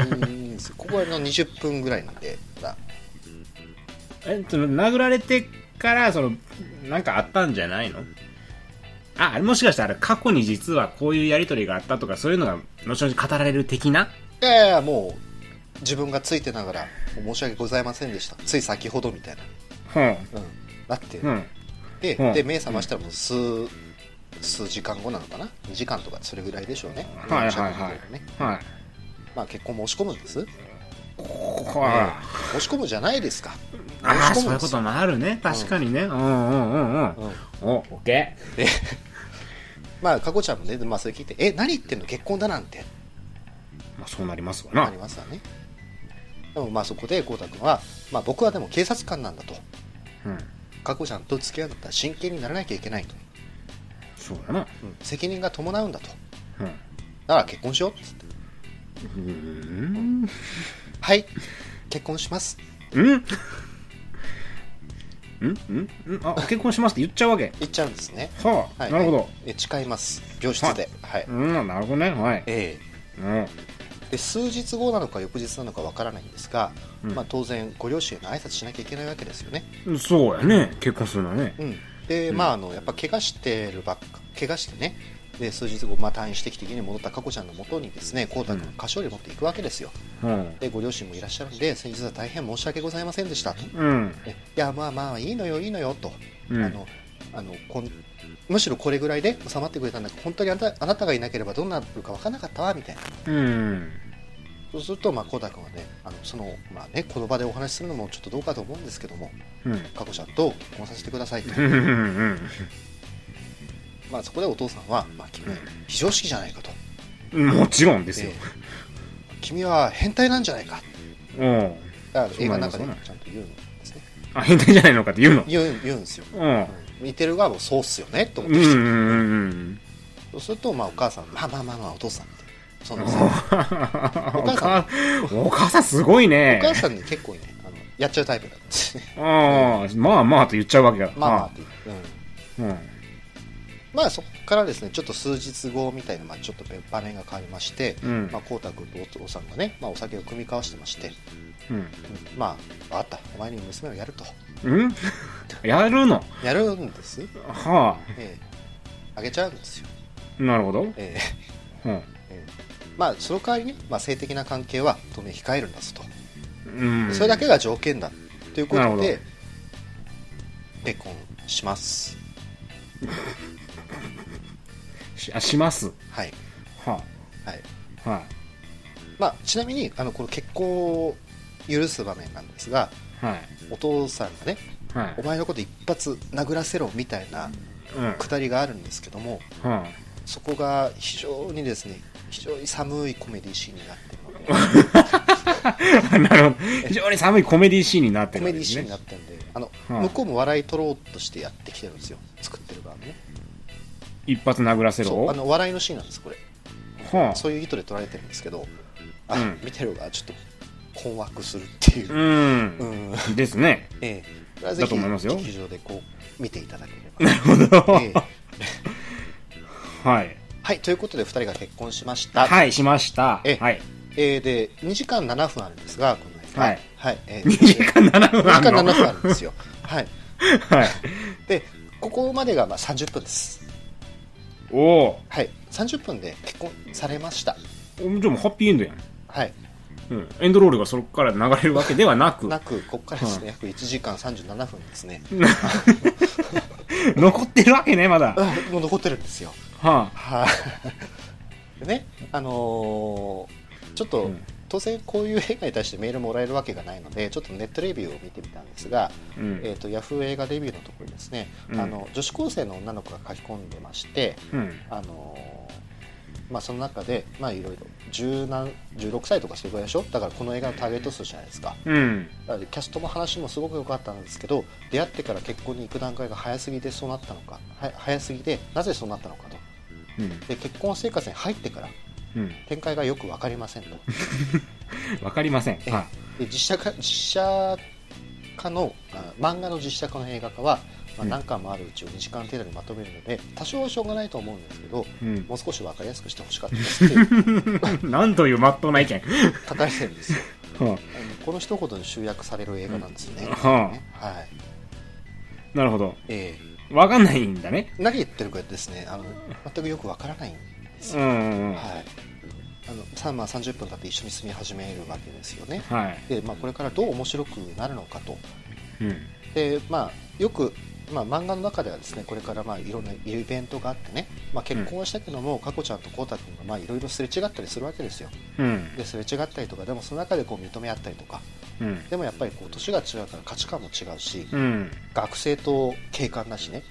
[0.55, 0.75] ですよ。
[0.79, 2.77] ここの20分ぐらいなんでまだ。
[4.27, 6.33] え、その、殴られてから、その、
[6.89, 8.01] なんかあったんじゃないの？
[9.17, 14.09] あ、あれもしかしたら過去に実はこういうやりとりがあったとか、そういうのが後々語られる的な？
[14.43, 18.35] いやいやもう自分がついてながら申し訳ございませんでした。
[18.45, 19.37] つい先ほどみたい
[19.95, 20.09] な、うん。
[20.11, 20.17] うん、
[20.89, 21.45] なって、うん。
[22.01, 22.33] でうん。
[22.35, 23.35] で目覚ましたらもう数
[24.43, 27.07] 数時間後なのかな？2時間とかそれぐらいでしょうね。
[27.29, 28.13] はいはいはい。
[28.13, 28.23] ね。
[28.39, 28.61] はい。
[29.35, 30.47] まあ、結婚申し込むんです。
[31.19, 32.15] ほら
[32.53, 33.55] 申し込むじゃないですか。
[34.03, 34.69] ああ申し込むんです。
[34.69, 35.41] そういうこともあるね。
[35.43, 36.03] 確かにね。
[36.03, 37.17] うんうんうんうん。
[37.17, 37.33] うん。
[37.63, 38.67] おオッケで
[40.03, 42.05] まあ佳子ちゃんもね、まあ、それ聞いて「え何言ってんの？
[42.05, 44.85] 結婚だなんて」ーまあそうなりますわな。
[44.85, 45.41] なりますわね。
[46.55, 47.81] でもまあそこで浩太君は、
[48.13, 49.55] まあ、僕はでも警察官なんだと。
[50.27, 50.39] うん。
[50.85, 53.15] 佳子ちゃんと付き合うんだったら真剣にならなきゃいけないと、
[54.27, 54.61] そうだな。
[54.61, 54.67] うん
[55.01, 56.09] 責任が伴うんだと。
[56.61, 56.67] うん。
[56.67, 58.27] だから結婚しようっつって。
[59.17, 60.29] うん。
[61.01, 61.27] はい
[61.91, 62.59] 結婚します。
[62.93, 63.25] うん。
[65.41, 66.21] うんうんうん。
[66.25, 67.53] あ結婚しますって言っちゃうわけ。
[67.61, 68.31] 言っちゃうんですね。
[68.43, 68.93] はあ、はい。
[68.93, 69.29] なるほど。
[69.45, 70.23] え誓います。
[70.41, 70.89] 病室で。
[71.03, 72.11] はい、うんなるほどね。
[72.11, 72.43] はい。
[72.47, 72.79] え
[73.19, 73.27] うん。
[73.27, 73.49] え
[74.11, 76.73] で数日後なのか翌日なのかわからないんですが、
[77.05, 77.15] うん。
[77.15, 79.65] まあ、当然ご両親への挨拶しなきゃいけないわけですよね、
[79.99, 80.77] そうやね。
[80.81, 81.55] 結婚するのはね。
[81.59, 81.77] うん、
[82.09, 84.97] で、まああのやっぱ怪我してるばっか怪我してね。
[85.39, 89.91] で数日後、まあ、退院してきて家に戻った佳子ちゃんのもとにですね浩太君うん菓子折り持っていくわけですよ。
[90.23, 90.59] うん。
[90.59, 93.63] でご両親もいらっしゃるんで先日は大変申し訳ございませんでしたと。
[93.75, 94.15] うん。
[94.25, 96.13] でいやまあまあいいのよいいのよと、
[96.51, 96.65] うん。
[96.65, 96.87] あの
[97.35, 97.91] あのこん
[98.49, 103.33] むしろこれぐらいで収まってくれたんだけど本当にあなたあなたがいなければどうなるか分からなかったわみたいな。
[103.33, 103.91] うん
[104.77, 109.31] そうすると、まあ、浩太君はねあのその、まあね、この場でお話しするのもちょっとどうかと思うんですけども
[109.65, 109.75] うん。
[109.75, 111.49] ちゃんと結婚させてくださいと、
[114.11, 116.71] まあ、そこでお父さんは、まあ、君は非常識じゃないかと、
[117.33, 118.31] うんもちろんですよ。
[118.31, 118.37] ええ
[119.41, 120.81] 君は変態なんじゃないか。
[121.39, 121.77] うん。
[122.13, 124.03] だから映画の中でちゃんと言うんですね。
[124.35, 125.45] あ変態じゃないのかって言うの？
[125.47, 126.43] 言う言うんですよ、うん。
[126.43, 126.67] うん。
[127.01, 128.83] 見てる側もそうっすよねと思って、うんうんう
[129.49, 129.81] ん。
[130.33, 132.27] そうすると、まあ、お母さんまあまあまあまあお父さん
[132.87, 134.87] その お母さ
[135.29, 136.61] 母お母さんすごいね。
[136.63, 139.03] お母さんに結構ねあのやっちゃうタイプなんですね。
[139.19, 141.11] ああまあまあと言っちゃうわけだ。
[141.17, 141.65] まあまあってい。
[141.65, 141.67] う、
[142.61, 142.79] うん、うん。
[143.93, 148.29] まあそこからですねちょっと数日後みたいな、まあ、ちょっと場面が変わりまして、うん。
[148.31, 151.13] まあ、光太君とお父さんがね、まあ、お酒を組み交わしてまして、
[151.71, 151.77] うん。
[151.77, 151.87] うん。
[152.37, 153.19] まあ分かった。
[153.37, 154.25] お前に娘をやると。
[154.65, 154.95] うん？
[155.65, 156.23] やるの？
[156.45, 158.47] やるんです、はええ。
[159.15, 159.87] あげちゃうんですよ、
[160.41, 160.93] あなるほど。
[160.97, 161.19] え
[161.85, 161.93] うん。
[161.93, 162.47] えええ
[162.97, 166.03] まあその代わりね、まあ、性的な関係は当面控えるんだぞと、
[166.77, 167.15] うん。
[167.15, 168.11] それだけが条件だ
[168.55, 169.03] というこなるほど。
[169.03, 169.21] とで
[170.85, 171.13] 結婚
[171.47, 172.17] します。
[175.17, 175.93] しあします？
[176.11, 176.33] はい。
[176.85, 177.01] はは
[177.53, 177.63] い。
[178.05, 178.23] あは
[179.19, 180.67] まあ、ちなみにあのこの結婚
[181.09, 181.17] を
[181.69, 182.91] 許す場面なんですが
[183.23, 183.41] いはい。
[183.71, 184.59] お父さんがね
[184.95, 185.15] はい。
[185.19, 187.51] お前のこと一発殴らせろみたいな
[187.97, 189.87] うんくだりがあるんですけどもは
[190.27, 194.99] そこが非常にですね非常に寒いコメディシーンになってるので
[196.13, 196.57] あ なるほど。
[196.89, 202.19] 非常に寒いコメディシーンになってコメディシーンになってるんであの、はい向こうも笑い取ろうとしてやってきてるんですよ。
[202.43, 203.15] 作ってる側もね。
[204.27, 205.29] 一発殴らせろ。
[205.31, 206.37] あの笑いのシーンなんですこれ。
[207.13, 207.35] はあ。
[207.35, 208.67] そういう意図で撮られてるんですけど
[209.29, 209.59] あ、うん。
[209.63, 210.37] 見てる側ちょっ
[210.95, 212.13] と困惑するっていう。
[212.13, 213.15] う、ん。
[213.29, 213.37] うん。
[213.37, 213.89] ですね。
[214.01, 214.23] え
[214.61, 214.63] え。
[214.63, 215.37] だひと思いますよ。
[215.37, 216.03] 劇場でこ
[216.39, 217.33] う見ていただければ。
[217.33, 217.99] なるほど。
[218.01, 218.15] ええ。
[220.09, 220.37] はい
[220.67, 223.41] はいということで2人が結婚しました、はいしました。
[223.45, 223.81] えはい。
[224.17, 226.25] えーで2時間7分あるんですがこ
[226.57, 229.53] のはい、はいえー2時間7分2時間あんの7分あるんですよ。
[229.85, 230.09] はい。
[230.69, 230.89] はい。
[231.47, 231.63] で
[232.01, 233.61] ここまでがまあ30分です。
[234.73, 235.51] おおはい。
[235.71, 237.57] 30分で結婚されました。
[237.97, 238.97] じゃあもうハッピーエンドやん。
[239.29, 239.53] はい。
[240.11, 242.49] うん、エンドロールがそこから流れるわけではなく。
[242.49, 245.23] なくここからですね、約1時間37分ですね。
[247.15, 248.35] 残ってるわけねまだ。
[248.37, 250.47] あ もう残ってるんですよはは
[251.81, 251.81] い。
[251.81, 254.43] でねあのーちょっと、うん。
[254.69, 259.61] 当然こういう映画に対してメールもらえるわけがないのでちょっとネットレビューを見てみたんですが、あ、うん。
[259.63, 261.81] えー、とヤフー映画レビューのところにですね、うん。
[261.81, 264.73] あの女子高生の女の子が書き込んでまして、うん。
[264.91, 270.03] あのーまあ、その中で、まあ、いろいろ10何16歳とかそういうぐらいでしょ？
[270.13, 271.75] だからこの映画のターゲット数じゃないですか。
[271.85, 272.29] うん。
[272.47, 279.57] キャストも話もすごく良かったんですけど出会ってから結婚に行く段階が早すぎてそうなったのかは早すぎてなぜそうなったのかと
[280.19, 280.41] うん。
[280.41, 281.89] で結婚生活に入ってから
[282.37, 282.53] うん。
[282.69, 283.97] 展開がよく分かりませんと。
[285.25, 285.79] わかりません。
[285.87, 286.07] えは
[286.39, 287.79] で実写化実写
[288.57, 290.79] 化のあ漫画の実写化の映画化は、
[291.17, 291.29] まあ、うん。
[291.31, 295.47] 何巻もあるうちを2時間程度にまとめるので多少はしょうがないと思うんですけどい、うん。
[295.49, 298.07] もう少し分かりやすくしてほしかったですっていう。
[298.09, 299.23] なんというまっとうな意見。
[299.69, 300.39] 書かれてるんですよ。
[300.79, 300.99] は あの
[301.45, 303.53] この一言に集約される映画なんですよね、うん。
[303.53, 304.01] ははい。
[304.21, 304.45] あ
[305.75, 306.17] なるほど。
[306.29, 306.59] え
[306.91, 307.93] わかんないんだね。
[307.99, 309.07] ー何言ってるかですね。
[309.09, 309.25] あの
[309.75, 310.59] 全くよく分からないんで
[311.01, 311.75] すよ、うんうんうん。
[311.75, 311.83] はい。
[312.89, 315.83] あのさまあ、30分経って一緒に住み始めるわけですよね。
[315.89, 316.19] はい。
[316.29, 318.39] で、まあ、これからどう面白くなるのかと。
[319.01, 319.17] うん。
[319.55, 320.73] で、まあ、よく
[321.13, 328.29] まあ、漫画の中ではですねこれからまあいろんなイベントがあってね、まあ、結婚はしたけども、佳子ちゃんとこうたくんがまあいろいろすれ違ったりするわけですよ。
[328.59, 328.97] うん。
[328.97, 331.41] ですれ違ったりとかでもその中でこう認め合ったりとか
[331.81, 332.09] うん。
[332.09, 334.91] でもやっぱりこう年が違うから価値観も違うしうん。
[335.15, 336.83] 学生と警官だしね。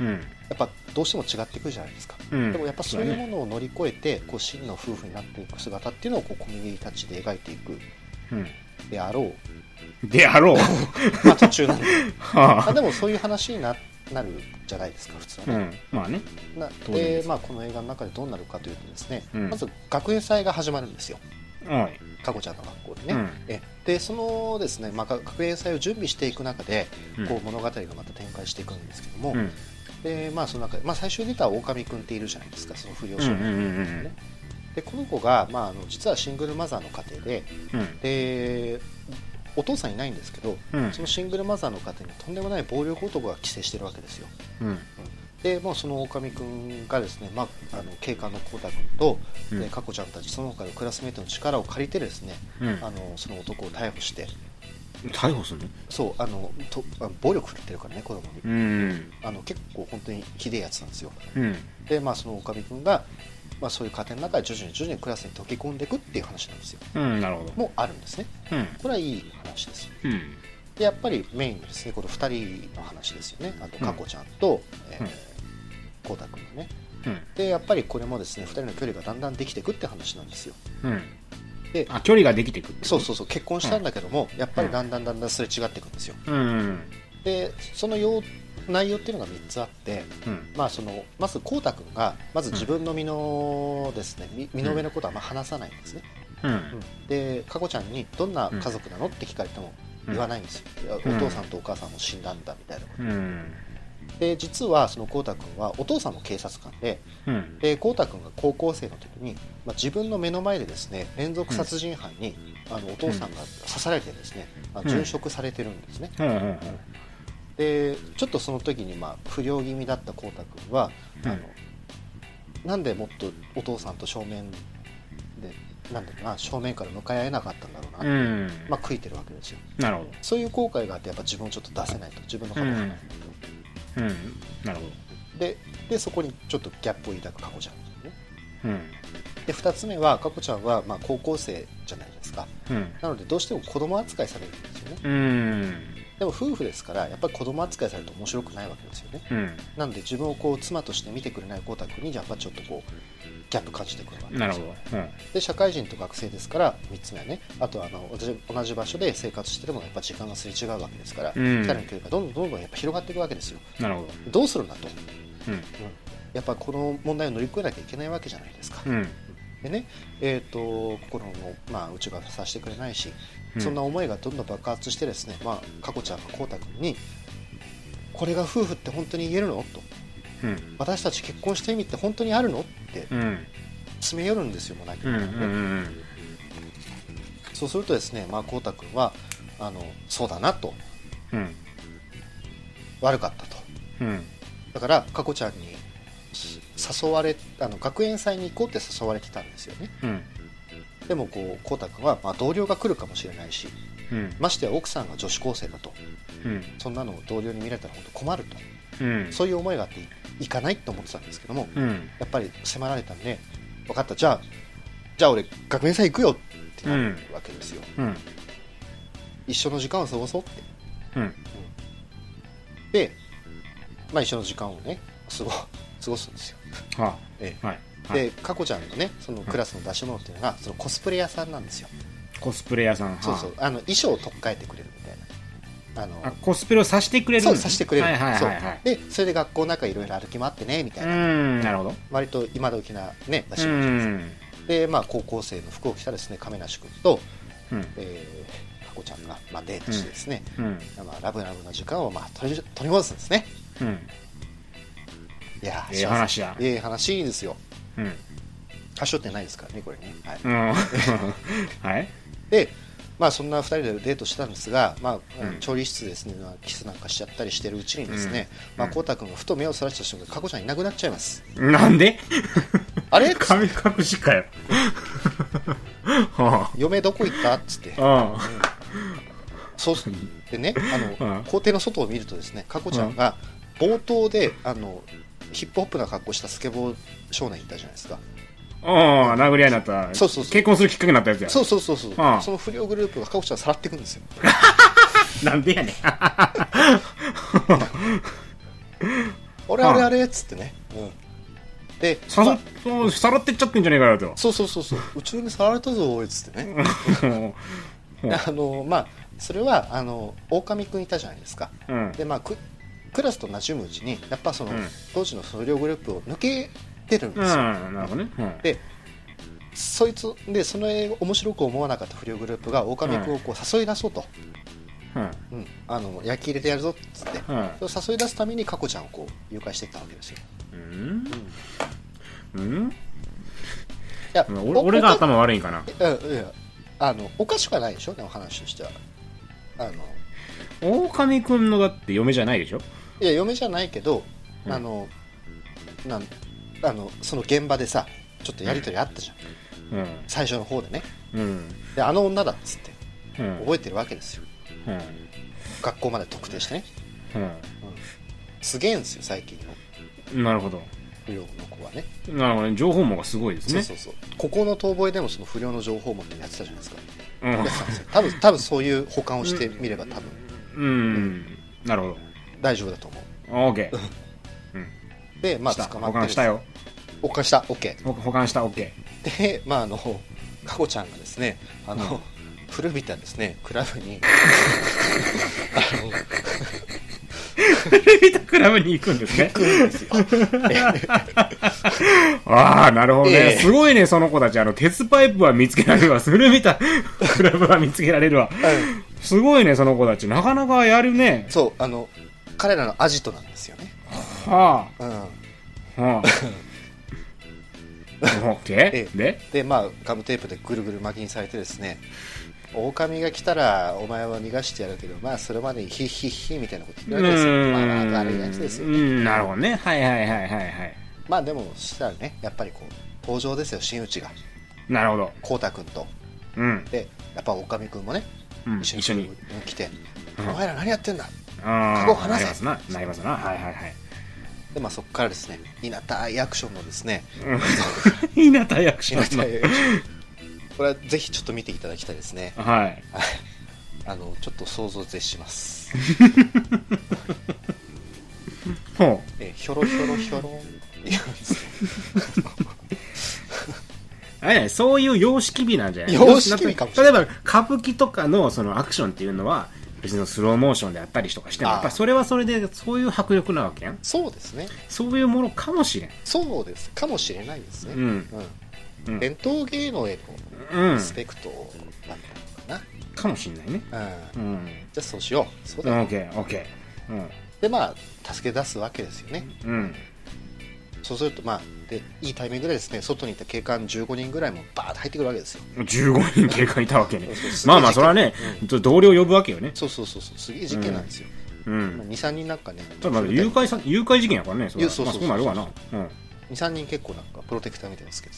[0.00, 0.08] うん。
[0.08, 0.18] や
[0.54, 2.52] っぱどうしても違ってくるじゃないですか、うん。
[2.52, 7.78] でもやっぱそういうものを乗り越えてこう真の夫婦になっていく姿っていうのをこうコメディたちで描いていく
[8.32, 8.46] うん。
[8.90, 9.34] であろう
[10.04, 10.56] であろう。
[11.24, 11.84] まあ途中なんで。
[12.18, 12.72] はあ。
[12.72, 13.76] でもそういう話にな
[14.12, 14.28] なる
[14.66, 15.78] じゃないですか普通はあうね、ん。
[15.90, 16.20] まあね。
[16.56, 19.50] なで、まあ、この映画の中でどうなるかというとですね、うん。
[19.50, 21.18] まず学園祭が始まるんですよ。
[21.68, 21.90] おい。
[22.24, 23.30] 佳子ちゃんの学校でね、うん。
[23.48, 26.86] えでそのですね、まあ、学園祭を準備していく中で、
[27.18, 27.26] うん。
[27.26, 29.50] こう物語がまた展開していくんですけども、うん。
[30.02, 33.60] でまあ、その中で、まあ、最初に出た狼くんっているじゃないですかその不良少年、うんうんうんう
[34.00, 34.02] ん。
[34.04, 34.12] ね。
[34.74, 37.98] でこの子が、まあ、あの実はシングルマザーの家庭でうん。
[38.00, 38.80] で
[39.56, 40.92] お父さんいないんですけど、うん。
[40.92, 44.28] そのシングルマザーの家庭にとんでもない暴力男が寄生してるわけですよ。
[44.60, 44.78] うん。
[45.42, 49.18] でもうその狼くんがですね、まあ、あの警官の浩太君と、
[49.50, 49.60] うん。
[49.60, 52.68] で佳子ちゃんたちその他のクラスメートの力を借りてですね、うん。
[52.82, 54.28] あのその男を逮捕して。
[55.12, 55.66] 逮捕するの？
[55.88, 59.12] そうあのとあの暴力振るってるからね子供に、うん。
[59.24, 61.12] あの結構本当にひでえやつなんですよ。
[61.34, 61.56] うん。
[61.88, 63.04] で、まあ、その狼くんが、
[63.62, 66.80] まあ、そういう家庭の中で徐々に徐々にクラスに溶け込んでいくっていう話なんですよ。
[66.96, 67.52] うんなるほど。
[67.54, 68.26] もあるんですね。
[68.50, 68.66] うん。
[68.82, 70.20] これはいい話ですうん。
[70.76, 72.28] でやっぱりメインのですねこの2
[72.68, 73.54] 人の話ですよね。
[73.60, 74.60] あと佳子ちゃんと
[75.00, 75.08] うん。
[76.02, 76.68] 浩太、君のね。
[77.06, 77.20] うん。
[77.36, 80.54] でやっぱりこれもですね2人の距離がだんだんできていくって話なんですよ。
[80.82, 81.02] うん。
[81.72, 82.88] であ距離ができてくってこと？
[82.88, 86.16] そうそうそう結婚したんだけども、やっぱりだんだんだんだんすれ違っていくんですよ。
[86.26, 86.80] うん
[87.24, 88.20] でその用
[88.68, 90.52] 内容っていうのが3つあって、うん。
[90.56, 96.02] まあ、そのまず浩太君がまず自分の身のですね身身の上のことはあんま話さないんですね、
[96.42, 96.52] うん。
[96.52, 96.80] うん。
[97.08, 99.72] で佳子ちゃんにどんな家族なのって聞かれても
[100.06, 103.02] 言わないんですよ、お父さんとお母さんも死んだんだみたいなこと。
[103.02, 103.52] うん。
[104.18, 107.58] で実はその浩太君はお父さんも警察官でうん。
[107.58, 112.36] で浩太君が高校生の時に、まあ、自分の目の前でですね連続殺人犯に、
[112.70, 116.26] あのお父さんが刺されてですね、まあ、うん殉職されてるんですね、うん。
[116.26, 116.58] うん
[117.56, 120.90] でちょっとその時にまあ不良気味だった浩太君は、
[121.24, 121.30] うん。
[121.30, 121.40] あの
[122.64, 124.56] なんでもっとお父さんと正面で
[125.92, 128.50] なんだろうな正面から向かい合えなかったんだろうな、うん。
[128.68, 129.58] まあ、悔いてるわけですよ。
[129.78, 134.08] なるほそういう後悔があってやっぱ自分をちょっと出せないと自分の顔を出せないと、どうん。
[134.64, 135.56] なるほで
[135.88, 138.12] でそこにちょっとギャップを抱く佳子ちゃんですね。
[138.64, 138.80] どうん。
[139.46, 142.46] で2つ目は佳子ちゃんはまあ高校生じゃないですか。
[142.70, 142.92] うん。
[143.00, 144.96] なのでどうしても子供扱いされるんですよね。
[145.02, 145.91] うん
[146.22, 149.22] でも夫婦ですからやっぱり子供扱いされると面白くないわけですよね。
[149.28, 149.50] うん。
[149.76, 152.90] なので自分をこう妻として見てくれない光太君にやっぱちょっとこう
[153.50, 154.66] ギャップ感じてくるわけですよ。
[154.84, 154.98] ほど。
[154.98, 155.10] うん。
[155.34, 161.42] で社会人と学生ですから3つ目はねあとはあの同じ同じ場所で生活しててもやっぱ時間がすれ違うわけですから、うん。
[161.42, 163.58] 2人の距離がどんどんどんどんやっぱ広がっていくわけですよ。
[163.80, 164.42] なるほど。
[164.42, 164.88] うするんだと、ど
[165.48, 165.60] うん。
[166.34, 169.08] やっぱこの問題を乗り越えなきゃいけないわけじゃないですか、うんうん
[169.62, 169.86] でね、
[170.20, 171.32] えー、と心も、
[171.70, 173.12] まあ、内側させてくれないし、
[173.54, 173.62] うん。
[173.62, 176.96] そんな思いがどんどん爆発してですね、まあ、佳子ちゃんが浩太君に
[178.12, 179.56] これが夫婦って本当に言えるの？
[179.72, 179.80] と。
[180.44, 180.76] うん。
[180.78, 182.60] 私たち結婚した意味って本当にあるの？
[182.60, 183.46] ってうん。
[184.00, 185.86] 詰め寄るんですよもう泣きうんうん
[187.52, 189.12] そうするとですね、まあ、浩太君は
[189.60, 190.74] あのそうだなと。
[191.32, 191.54] うん。
[193.00, 193.56] 悪かったと。
[194.00, 194.22] うん。
[194.72, 195.76] だから佳子ちゃんに
[196.82, 199.90] 誘われあの学園祭に行こうって誘われてたんですよね。
[200.02, 200.22] うん。
[201.08, 203.68] でもこう浩太君は、まあ、同僚が来るかもしれないし
[204.12, 204.34] うん。
[204.38, 205.92] ましてや奥さんが女子高生だと。
[206.44, 206.64] うん。
[206.78, 208.56] そんなのを同僚に見られたら本当困ると。
[209.04, 209.32] うん。
[209.32, 209.96] そういう思いがあって
[210.40, 212.10] 行かないと思ってたんですけどもうん。
[212.18, 213.38] やっぱり迫られたんで
[213.86, 214.14] 分かった。
[214.14, 214.40] じゃあ
[215.16, 216.36] じゃあ俺学園祭行くよっ
[216.76, 218.16] てなるわけですよ、うん。
[219.46, 220.50] 一緒の時間を過ごそうって。
[221.16, 221.34] うん。
[222.92, 223.12] で、
[224.12, 224.98] まあ、一緒の時間をね
[225.38, 225.66] 過ご 過
[226.06, 226.56] ごすんですよ。
[226.98, 227.78] はえはい。
[228.08, 228.22] はい。
[228.28, 231.88] で佳子ちゃんのねそのクラスの出し物っていうのがそのコスプレ屋さんなんですよ。
[232.40, 233.18] コスプレ屋さん。
[233.20, 233.54] そうそう。
[233.58, 233.70] あ。
[233.70, 235.22] の衣装を取っ替えてくれるみたいな。
[235.94, 238.80] あのあコスプレをさせてくれるそうのさせてくれる、はいはいはいはい。
[238.82, 241.94] でそれで学校の中いろいろ歩き回ってねみたいうな、んなるほど。
[242.10, 244.66] 割と今時なね出しう物ですかん。
[244.66, 247.20] で、まあ、高校生の服を着たですね亀梨君と、
[247.70, 247.86] うん。
[247.96, 250.78] えー、佳子ちゃんが、まあ、デートしてですね、うん。
[251.04, 253.46] まあ、ラブラブな時間を、まあ、取り取り戻すんですね。
[253.80, 253.98] うん
[255.62, 256.56] いやーええ話や。
[256.60, 257.56] ええ話ですよ。
[257.96, 258.12] うん。
[258.94, 260.40] 多少点ないですからねこれね、はい。
[260.44, 260.74] うん。
[261.90, 262.08] はい。
[262.50, 262.68] で
[263.18, 265.18] まあそんな2人でデートしたんですが、まあ
[265.60, 268.78] 調理室でですね、まあキスなんかしちゃったりしてるうちにですね、うん。
[268.78, 271.42] まあ、こうたくんがふと目をそらした瞬間佳子ちゃんいなくなっちゃいます。
[271.56, 272.18] なんで？
[273.10, 273.34] あれ？
[273.36, 274.44] 髪隠しかよ。
[276.36, 277.54] は 嫁どこ行った？
[277.54, 277.94] っつって。
[277.98, 278.34] あ
[279.76, 279.96] そう
[280.50, 280.74] でね
[281.20, 281.44] あの、うん。
[281.44, 283.36] 校庭の外を見るとですね佳子ちゃんが
[283.78, 285.02] 冒頭であの
[285.52, 286.96] ヒップホップな格好したスケボー
[287.30, 288.18] 少年いたじゃないですか。
[288.84, 290.14] ああ殴り合いになった。
[290.14, 290.52] そうそうそう。
[290.52, 291.50] 結婚するきっかけになったやつや。
[291.50, 292.14] そうそうそうそう。
[292.16, 292.40] ああ。
[292.42, 294.22] その不良グループがカコちゃんさらっていくんですよ。
[295.44, 295.94] なんでやねん。
[299.68, 301.10] あれあれあれっつってね、うん、
[302.00, 302.58] でさまあ。
[302.82, 304.32] そさらってっちゃってんじゃねえかよと。
[304.36, 304.98] そうそうそうそう。
[305.16, 306.74] うちのにさられたぞおいっつってね。
[307.22, 309.06] うんあのまあ
[309.38, 311.70] それはあの狼くんいたじゃないですか。
[311.88, 312.12] うん。
[312.12, 312.40] でまあ
[313.12, 314.88] ククラスと馴染むうちにやっぱその、うん。
[315.12, 316.70] 当時の不良グループを抜け
[317.06, 318.30] てるんうんですよ、なるほどね。
[318.38, 318.58] うん。
[318.62, 318.78] で
[319.74, 324.24] そいつでその面白く思わなかった不良グループが狼くんをこう誘い出そうと、
[325.14, 325.58] うん。
[325.58, 325.66] うん。
[325.88, 327.70] あの焼き入れてやるぞっつって、うん。
[327.88, 330.38] それを誘い出すためにカコちゃんをこう誘拐していったわけですよ、
[330.72, 331.26] うん。
[332.54, 332.92] うん、いうん。
[334.32, 334.46] や
[334.82, 335.82] 俺がお頭悪いんかな。
[335.82, 336.52] かいやいや
[336.98, 338.14] あのおかしくはないでしょ？
[338.14, 338.90] でも話としては。
[339.78, 339.92] あの
[341.04, 342.78] 狼くんのだって嫁じゃないでしょ？
[343.22, 344.22] いや嫁じゃないけど、
[344.66, 344.72] うん。
[344.72, 345.08] あの
[346.06, 346.24] なん
[346.82, 348.06] あのその現場でさ
[348.42, 350.06] ちょっとやり取りあったじゃん、うん。
[350.26, 351.02] 最初の方でね。
[351.32, 351.68] うん。
[351.94, 353.58] であの女だっつってうん。
[353.60, 354.42] 覚えてるわけですよ。
[354.88, 354.98] うん。
[355.80, 356.84] 学校まで特定してね、
[358.60, 359.58] すげえんですよ最近
[360.34, 360.40] の。
[360.40, 360.82] んなるほど。
[361.26, 362.04] 不良の子はね。
[362.28, 362.76] なるほどね。
[362.76, 363.82] 情報網がすごいですね。
[363.82, 364.36] そうそうそう。
[364.38, 366.96] ここの遠吠えでもその不良の情報持ってやってたじゃないですか。
[367.42, 367.52] うん。
[367.52, 368.06] やってたんですよ。
[368.12, 370.30] 多分多分そういう保管をしてみれば多分。
[370.76, 371.58] うん。
[371.84, 372.08] なるほ
[372.62, 373.98] 大丈夫だと思ど OK う
[375.42, 375.86] でまあした。
[375.86, 376.62] 捕まって保管したよ。
[377.20, 377.60] 保管した。
[377.68, 378.64] OK ほ保管した。
[378.64, 378.90] OK
[379.24, 379.98] でまああの
[380.64, 382.20] かこちゃんがですねあの、
[382.70, 384.20] 古びたですねクラブに。
[385.74, 386.10] あの
[388.22, 389.50] 見たクラブに行くんですね。
[389.54, 390.10] 行くんですよ。
[392.46, 393.58] ああなるほどね、ええ。
[393.58, 394.58] すごいねその子たち。
[394.58, 396.20] あの鉄パイプは見つけられるわ。
[396.20, 396.78] 古びた
[397.36, 398.48] クラブは見つけられるわ。
[399.20, 400.28] すごいねその子たち。
[400.28, 401.46] なかなかやるね。
[401.48, 402.08] そうあの
[402.62, 403.92] 彼らのアジトなんですよね。
[404.46, 405.08] はうん。
[405.10, 406.22] あ。
[408.22, 409.40] はあえで？
[409.52, 411.98] でまあガムテープでぐるぐる巻きにされてですね
[412.72, 417.52] 狼が来たらお前は逃がしてやるけどまあそれまでにヒッヒッヒみたいなこと言ってるわけですよ。
[418.12, 419.74] まあやつですようーんなるほどね。
[419.82, 420.96] はいはいはいはいはい。
[421.28, 422.92] まあでもそしたらねやっぱりこう
[423.26, 424.30] 登場ですよ真打ちが。
[424.88, 425.32] なるほど。
[425.42, 426.06] こうたくんと。
[426.56, 428.22] うん、でやっぱ狼くんもね
[428.66, 429.30] うん、一一緒に。
[429.66, 429.90] 来て、
[430.38, 430.50] うん。
[430.50, 431.24] お前ら何やってんだ？
[431.24, 431.28] あ
[431.62, 432.44] カゴ離せ。
[432.44, 432.80] なりますな。
[432.90, 433.30] なりますな。
[433.32, 433.94] はいはいはい。
[434.74, 437.24] でまあそこからですねいなたいアクションのですね。
[438.36, 440.02] いいな大役しいまなたいアクション
[440.76, 442.54] これはぜひちょっと見ていただきたいですね。
[442.56, 442.68] はい。
[442.78, 443.02] はい。
[444.06, 445.92] あのちょっと想像を絶します。
[448.98, 450.48] ほえひょろひょろひょろ。
[450.48, 451.52] んって言うんです
[452.40, 456.14] ようあれねそういう様式美なんじゃない？
[456.14, 457.12] 様式美かもしれない。
[457.12, 459.68] 例えば歌舞伎とかのそのアクションっていうのは
[460.02, 463.98] 別にスローモーションであったりとかしてもやっぱそれはそれでそういう迫力なわけやん。
[464.02, 464.68] そうですね。
[464.88, 466.10] そういうものかもしれん。
[466.24, 466.90] そうです。
[466.90, 468.28] かもしれないですね、うん。
[469.06, 469.18] うん。
[469.20, 470.18] 伝統芸能へ
[470.72, 471.48] うんのリスペクト
[472.08, 472.18] だっ
[472.66, 472.84] たのか
[473.14, 473.82] かもしれないね。
[473.90, 474.00] な、
[474.36, 474.42] うん。
[474.42, 474.66] うん。
[474.66, 475.68] じゃあそうしよう。
[475.68, 477.28] そうだよ、オッケーオッケー。
[477.60, 479.46] でまあ助け出すわけですよね。
[479.64, 479.94] うんうん
[481.02, 481.60] そうするとまあ
[481.90, 485.62] でいいタイミングでですね外にいた警官15人ぐらいもバーッと入ってくるわけですよ。
[485.76, 487.28] 15人警官いたわけね。
[487.66, 489.72] まあまあそれはね、同僚呼ぶわけよね。
[489.74, 491.26] そうそうそうそうすげえ事件なんですよ、
[491.66, 492.00] うん。
[492.08, 496.08] 23人なんかねただ誘拐さ誘拐事件やからねそそうそうそうまあ、そうなるわな。
[496.50, 498.36] 23人結構なんかプロテクターみたいなつけて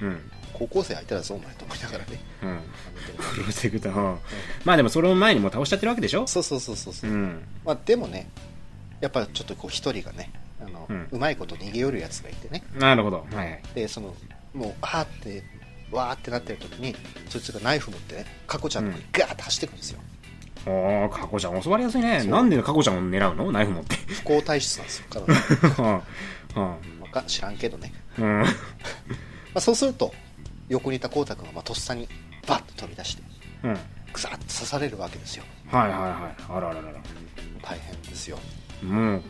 [0.00, 0.30] うんうん。
[0.52, 2.20] 高校生相手だぞお前と思いながらね。
[2.42, 2.58] うん。
[3.34, 3.94] プロテクター。
[3.94, 4.18] うん。
[4.64, 6.26] まあでもそれを前にもう倒しちゃってるわけでしょ？
[6.26, 7.10] そうそうそうそうそう。
[7.10, 7.42] う、ん。
[7.64, 8.28] まあ、でもね
[9.00, 12.62] やっぱちょっとこう一人がねあの、ううんまいこと逃げ寄るやつがいてね。
[12.78, 13.26] なるほど。
[13.32, 13.62] はいはい。
[13.74, 14.14] でその
[14.54, 15.42] もうあーって
[15.90, 16.96] わーってなってる時に
[17.28, 20.00] そいつがナイフ持ってねカコちゃんの方にガーッて走ってくるんですよ、
[20.66, 22.24] おーカコちゃん襲われやすいね。
[22.24, 23.52] なんでカコちゃんを狙うの？
[23.52, 23.96] ナイフ持って。
[23.96, 26.02] 不幸体質なんですよ彼女
[26.56, 27.02] うん。
[27.02, 28.40] わか知らんけどね、うん。
[28.40, 28.46] ま
[29.54, 30.12] あ、そうすると
[30.68, 32.08] 横にいたこうたくんがまあとっさに
[32.48, 33.22] バッと飛び出して
[33.64, 33.70] うん。
[33.70, 33.80] はい
[34.12, 35.44] グサッと刺されるわけですよ。
[35.70, 35.98] はいはい
[36.48, 36.82] あらあらあら。
[37.62, 38.38] 大変ですよ。
[38.82, 39.22] もう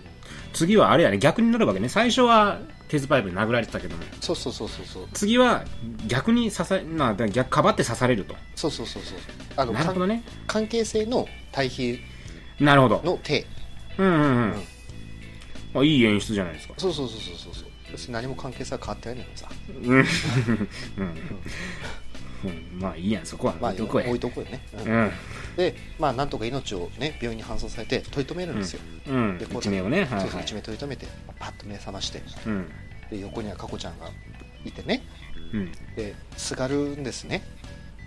[0.57, 1.89] 次はあれやね逆になるわけね。
[1.91, 2.59] 最初は
[2.89, 5.09] 鉄パイプで殴られてたけどもそうそうそうそうそう。
[5.13, 5.65] 次は
[6.07, 8.35] 逆に刺さな逆かばって刺されると。
[8.55, 9.19] そうそうそうそう。
[9.57, 10.23] あのなるほどね。
[10.47, 12.01] 関係性の対比
[12.59, 13.03] なるほど。
[13.05, 13.45] の手。
[13.99, 14.53] うんうんうん。
[15.75, 15.81] うん。
[15.83, 16.75] あいい演出じゃないですか。
[16.79, 17.55] そうそうそうそうそう
[17.99, 18.13] そう。
[18.13, 19.99] 何も関係性は変わってないんだけどさうん。
[19.99, 20.05] うん
[22.45, 22.81] うん。
[22.81, 23.55] まあいいやんそこは。
[23.61, 24.07] まあ置いとこや。
[24.09, 24.93] 置いとこうよね、うん。
[24.93, 25.11] うん。
[25.57, 29.39] でまあなんとか命をね病院に搬送されて取り留めるんですよ、うん。
[29.39, 30.05] でこう一命をね。
[30.05, 31.07] はいそうそうはい一命取り留めて
[31.39, 32.23] パッと目覚まして。
[32.47, 32.71] うん。
[33.11, 34.11] で横には佳子ちゃんが
[34.65, 35.03] いてね。
[35.53, 35.73] うん。
[35.95, 37.43] ですがるんですね。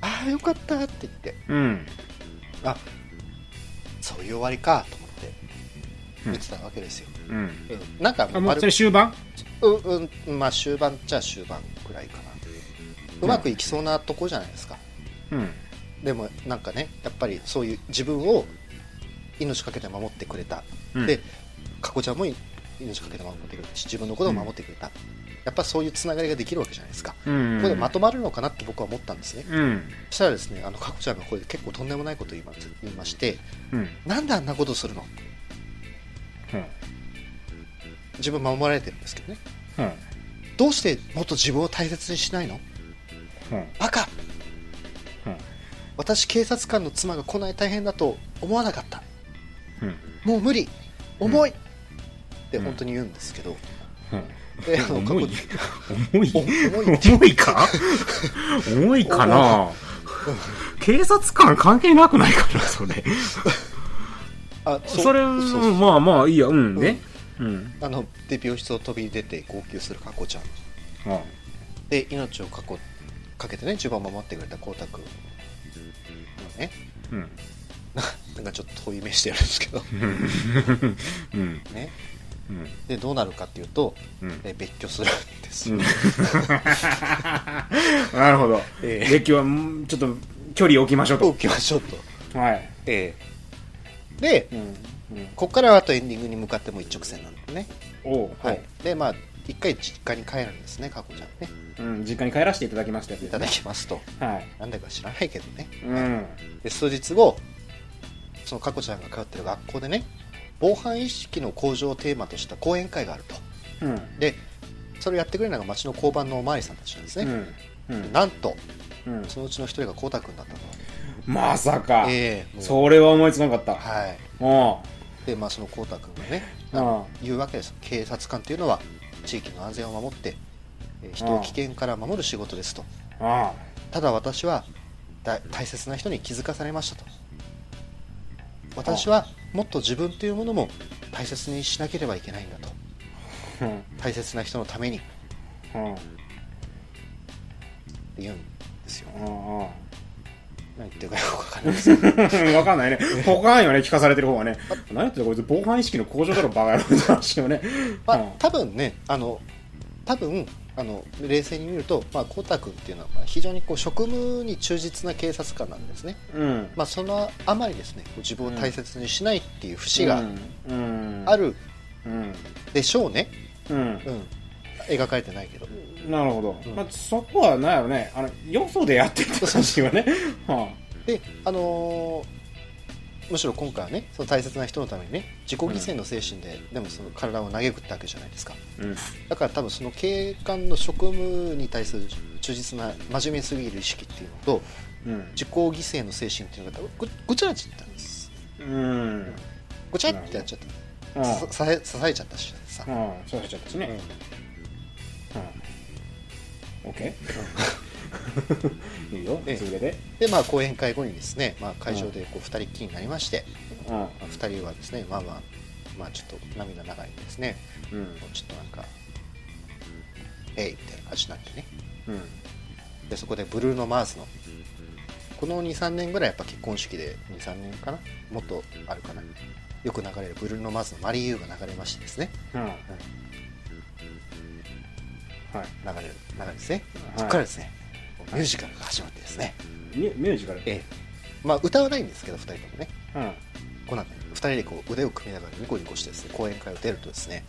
[0.02, 1.36] ああよかったって言って。
[1.48, 1.86] うん。
[2.64, 2.76] あ
[4.02, 5.34] そういう終わりかと思って
[6.26, 7.38] 言ってたわけですよ、うん。
[7.38, 7.52] うん
[8.00, 9.14] なんかあもうそれ終盤？
[9.62, 12.29] うんうんまあ終盤じゃ終盤ぐらいかな
[13.22, 14.78] うまくいきそうなとこじゃないですか、
[15.32, 15.50] うん。
[16.04, 18.46] でもなんかねやっぱりそういう自分を
[19.40, 20.64] 命かけて守ってくれた、
[20.96, 21.06] うん。
[21.06, 21.20] で
[21.82, 24.92] かこちゃんも命かけて守ってくれたし自分のことを守ってくれた、
[25.46, 27.58] やっぱそういうつながりができるわけじゃないですか、うん。
[27.58, 29.82] ここでまとまるのかなって僕は思ったんですね、うん。
[30.10, 33.38] そしたらですねあのかこちゃんがこれ結構とんでもないことを言いま言いまして
[33.74, 33.90] うん。
[34.06, 35.06] なんであんなことするの？
[38.18, 39.40] 自分守られてるんですけどね。
[39.78, 39.92] うん。
[40.58, 42.56] どうしてもっと自分を大切にしないの？
[42.56, 42.69] うん
[43.80, 44.08] バカ。
[45.26, 45.38] うん。
[45.98, 49.02] 私警察官の妻がこんなに大変だと思わなかった。
[49.82, 49.96] うん。
[50.24, 50.70] もう無理。
[51.20, 51.54] 重い、っ
[52.52, 52.64] てうん。
[52.66, 53.58] 本当に言うんですけど、
[54.14, 54.24] うん。
[54.64, 55.28] であの重い。
[55.28, 55.34] 過
[56.14, 56.32] 重い？
[56.36, 57.68] お重いか？
[58.68, 59.70] 重いかな？
[60.80, 62.62] 警察官関係なくないかな？
[62.62, 63.04] それ。
[64.66, 64.82] あう。
[64.86, 65.74] それそうそう。
[65.74, 66.48] まあまあいいや。
[66.48, 67.00] うんね。
[67.40, 67.74] うん。
[67.82, 70.44] あので病室を飛び出て号泣するかこちゃん。
[71.14, 71.20] あ
[71.90, 72.78] で命をかこ
[73.40, 75.10] かけてね自分を守ってくれた光太君の
[76.60, 76.70] ね。
[77.12, 77.30] うん。
[78.36, 79.84] なんかちょっと遠い目してるんですけど。
[81.34, 81.56] うん。
[81.74, 81.90] ね。
[82.50, 82.88] うん。
[82.88, 84.42] でどうなるかっていうと、うん。
[84.44, 85.10] え別居するん
[85.42, 85.70] です。
[85.72, 85.78] よ、
[88.14, 88.62] なるほど。
[88.84, 89.10] ええ。
[89.10, 90.16] 列挙はうんちょっと
[90.54, 91.28] 距離を置きましょうと。
[91.30, 92.38] 置きましょうと。
[92.38, 92.70] はい。
[92.86, 93.16] え
[94.20, 94.22] え。
[94.22, 94.60] でうん。
[94.60, 95.26] うん。
[95.36, 97.68] ここからはあとエンディングに向かっても一直線なんでね。
[98.04, 98.32] おう。
[98.42, 99.16] はい、でまあ
[99.50, 101.50] 一回実家に帰るんですねかこちゃんね。
[101.80, 104.00] うん実家に帰らせていただきましたよいただきますと。
[104.20, 104.48] はい。
[104.60, 105.68] なんでか知らないけどね。
[105.84, 106.26] うん。
[106.62, 107.36] で数日後
[108.46, 110.04] そのかこちゃんが通ってる学校でね
[110.60, 113.36] 防犯意識の向上をテーマとした講演会があると。
[113.86, 114.20] うん。
[114.20, 114.36] で
[115.00, 117.26] それをやってくれるのが町の交番のおまわりさんたちなんですね、
[117.90, 117.96] うん。
[117.96, 118.14] うん。
[118.14, 118.56] なんと
[119.08, 119.26] うん。
[119.28, 120.60] そのうちの一人がこうたくんだったと
[121.26, 122.06] まさか。
[122.08, 122.64] ええもう。
[122.64, 123.74] それは思いつかなかった。
[123.74, 124.18] はい。
[124.40, 124.80] お
[125.26, 126.44] でまあそのこうたくんがね
[126.74, 128.80] う言うわけです警察官というのは
[129.30, 130.36] 地域の安全を守って
[131.04, 132.84] えー人を危険から守る仕事ですと。
[133.20, 133.54] あ
[133.92, 134.66] ただ私は
[135.24, 137.06] だ大切な人に気づかされましたと。
[138.76, 140.68] 私はもっと自分というものも
[141.12, 142.70] 大切にしなければいけないんだと。
[143.98, 144.98] 大切な人のために。
[144.98, 145.06] って
[145.76, 145.96] うん
[148.18, 148.44] 言うんで
[148.88, 149.10] すよ
[150.80, 151.92] 何言ってるかよくわかんないです
[152.56, 153.00] わかんないね。
[153.26, 154.56] ポカーンよね、聞かされてる方はね。
[154.92, 157.62] 何言ってるこいつ、防犯意識の向上だろ、バカ野郎って話よね。
[158.06, 159.42] まあうん多分ねあの
[160.06, 166.70] 多分あの冷静に見ると、まあ、コタ君っていうのはまあ非常にこう職務に忠実な警察官なんですね、うん。
[166.76, 170.22] まあ、そのあまりですねこう自分を大切にしないっていう節が
[170.70, 171.36] うん、あ。
[171.36, 171.54] る
[172.06, 172.34] うん。
[172.74, 173.30] でしょうね、
[173.70, 173.82] うんう。
[173.84, 174.00] ん、
[174.88, 175.68] 描かれてないけど
[176.08, 176.62] なるほど。
[176.66, 180.06] うんまあ、そこは、なんやろね、あの、よそでやってるって話はね。
[180.48, 180.70] は
[181.06, 182.40] であのー
[183.32, 188.96] むしろ今回はねその大切な人のためにね自己犠牲の精神で、でもその体を投げ打ったわけじゃないですかあ、うん。
[189.30, 192.08] だから多分その警官の職務に対する
[192.42, 194.62] 忠実な真面目すぎる意識っていうのと
[195.06, 195.28] うん。
[195.34, 199.36] 自己犠牲の精神っていうのがぐぐちゃらちったんですうん。
[199.92, 200.60] ぐちゃってやっちゃっ
[201.14, 201.26] たうん。
[201.26, 203.14] ささえ支えちゃったしさ、うん。
[203.28, 204.00] そうしちゃったしね。
[206.84, 206.92] うんうん。
[206.92, 209.96] オッケーいいよ、ええ続けて。
[210.20, 213.46] でまあ講演会後にですね、まあ、会場でこう2人っきりになりまして、
[213.88, 213.94] うん。
[213.94, 215.42] まあ、2人はですねまあまあ
[215.98, 217.58] まあちょっと涙流れてですね
[217.92, 218.06] うん。
[218.34, 218.86] ちょっとなんか
[220.56, 221.66] 「えい」みたいな感じになってね
[222.08, 223.10] うん。
[223.10, 224.28] でそこでブルーノ・マーズの
[225.38, 228.00] この23年ぐらいやっぱ結婚式で23年かな
[228.32, 229.22] もっとあるかな
[229.84, 232.62] よく流れるブルーノ・マーズの「マリー・ユー」が流れましてですね、うん。
[232.62, 232.72] はい。
[235.54, 235.60] 流
[236.02, 236.84] れる流れですね、
[237.16, 237.20] い。
[237.20, 237.72] そこからですね。
[238.34, 239.56] ミュージカルが始まってですね、
[239.94, 240.60] ミュミュージカル？
[240.66, 240.84] ええ。
[241.44, 242.90] まあ歌わないんですけど2人ともね。
[243.88, 247.44] こうなんか2人でこう腕を組みながらニコニコしてですね講演会を出るとですね。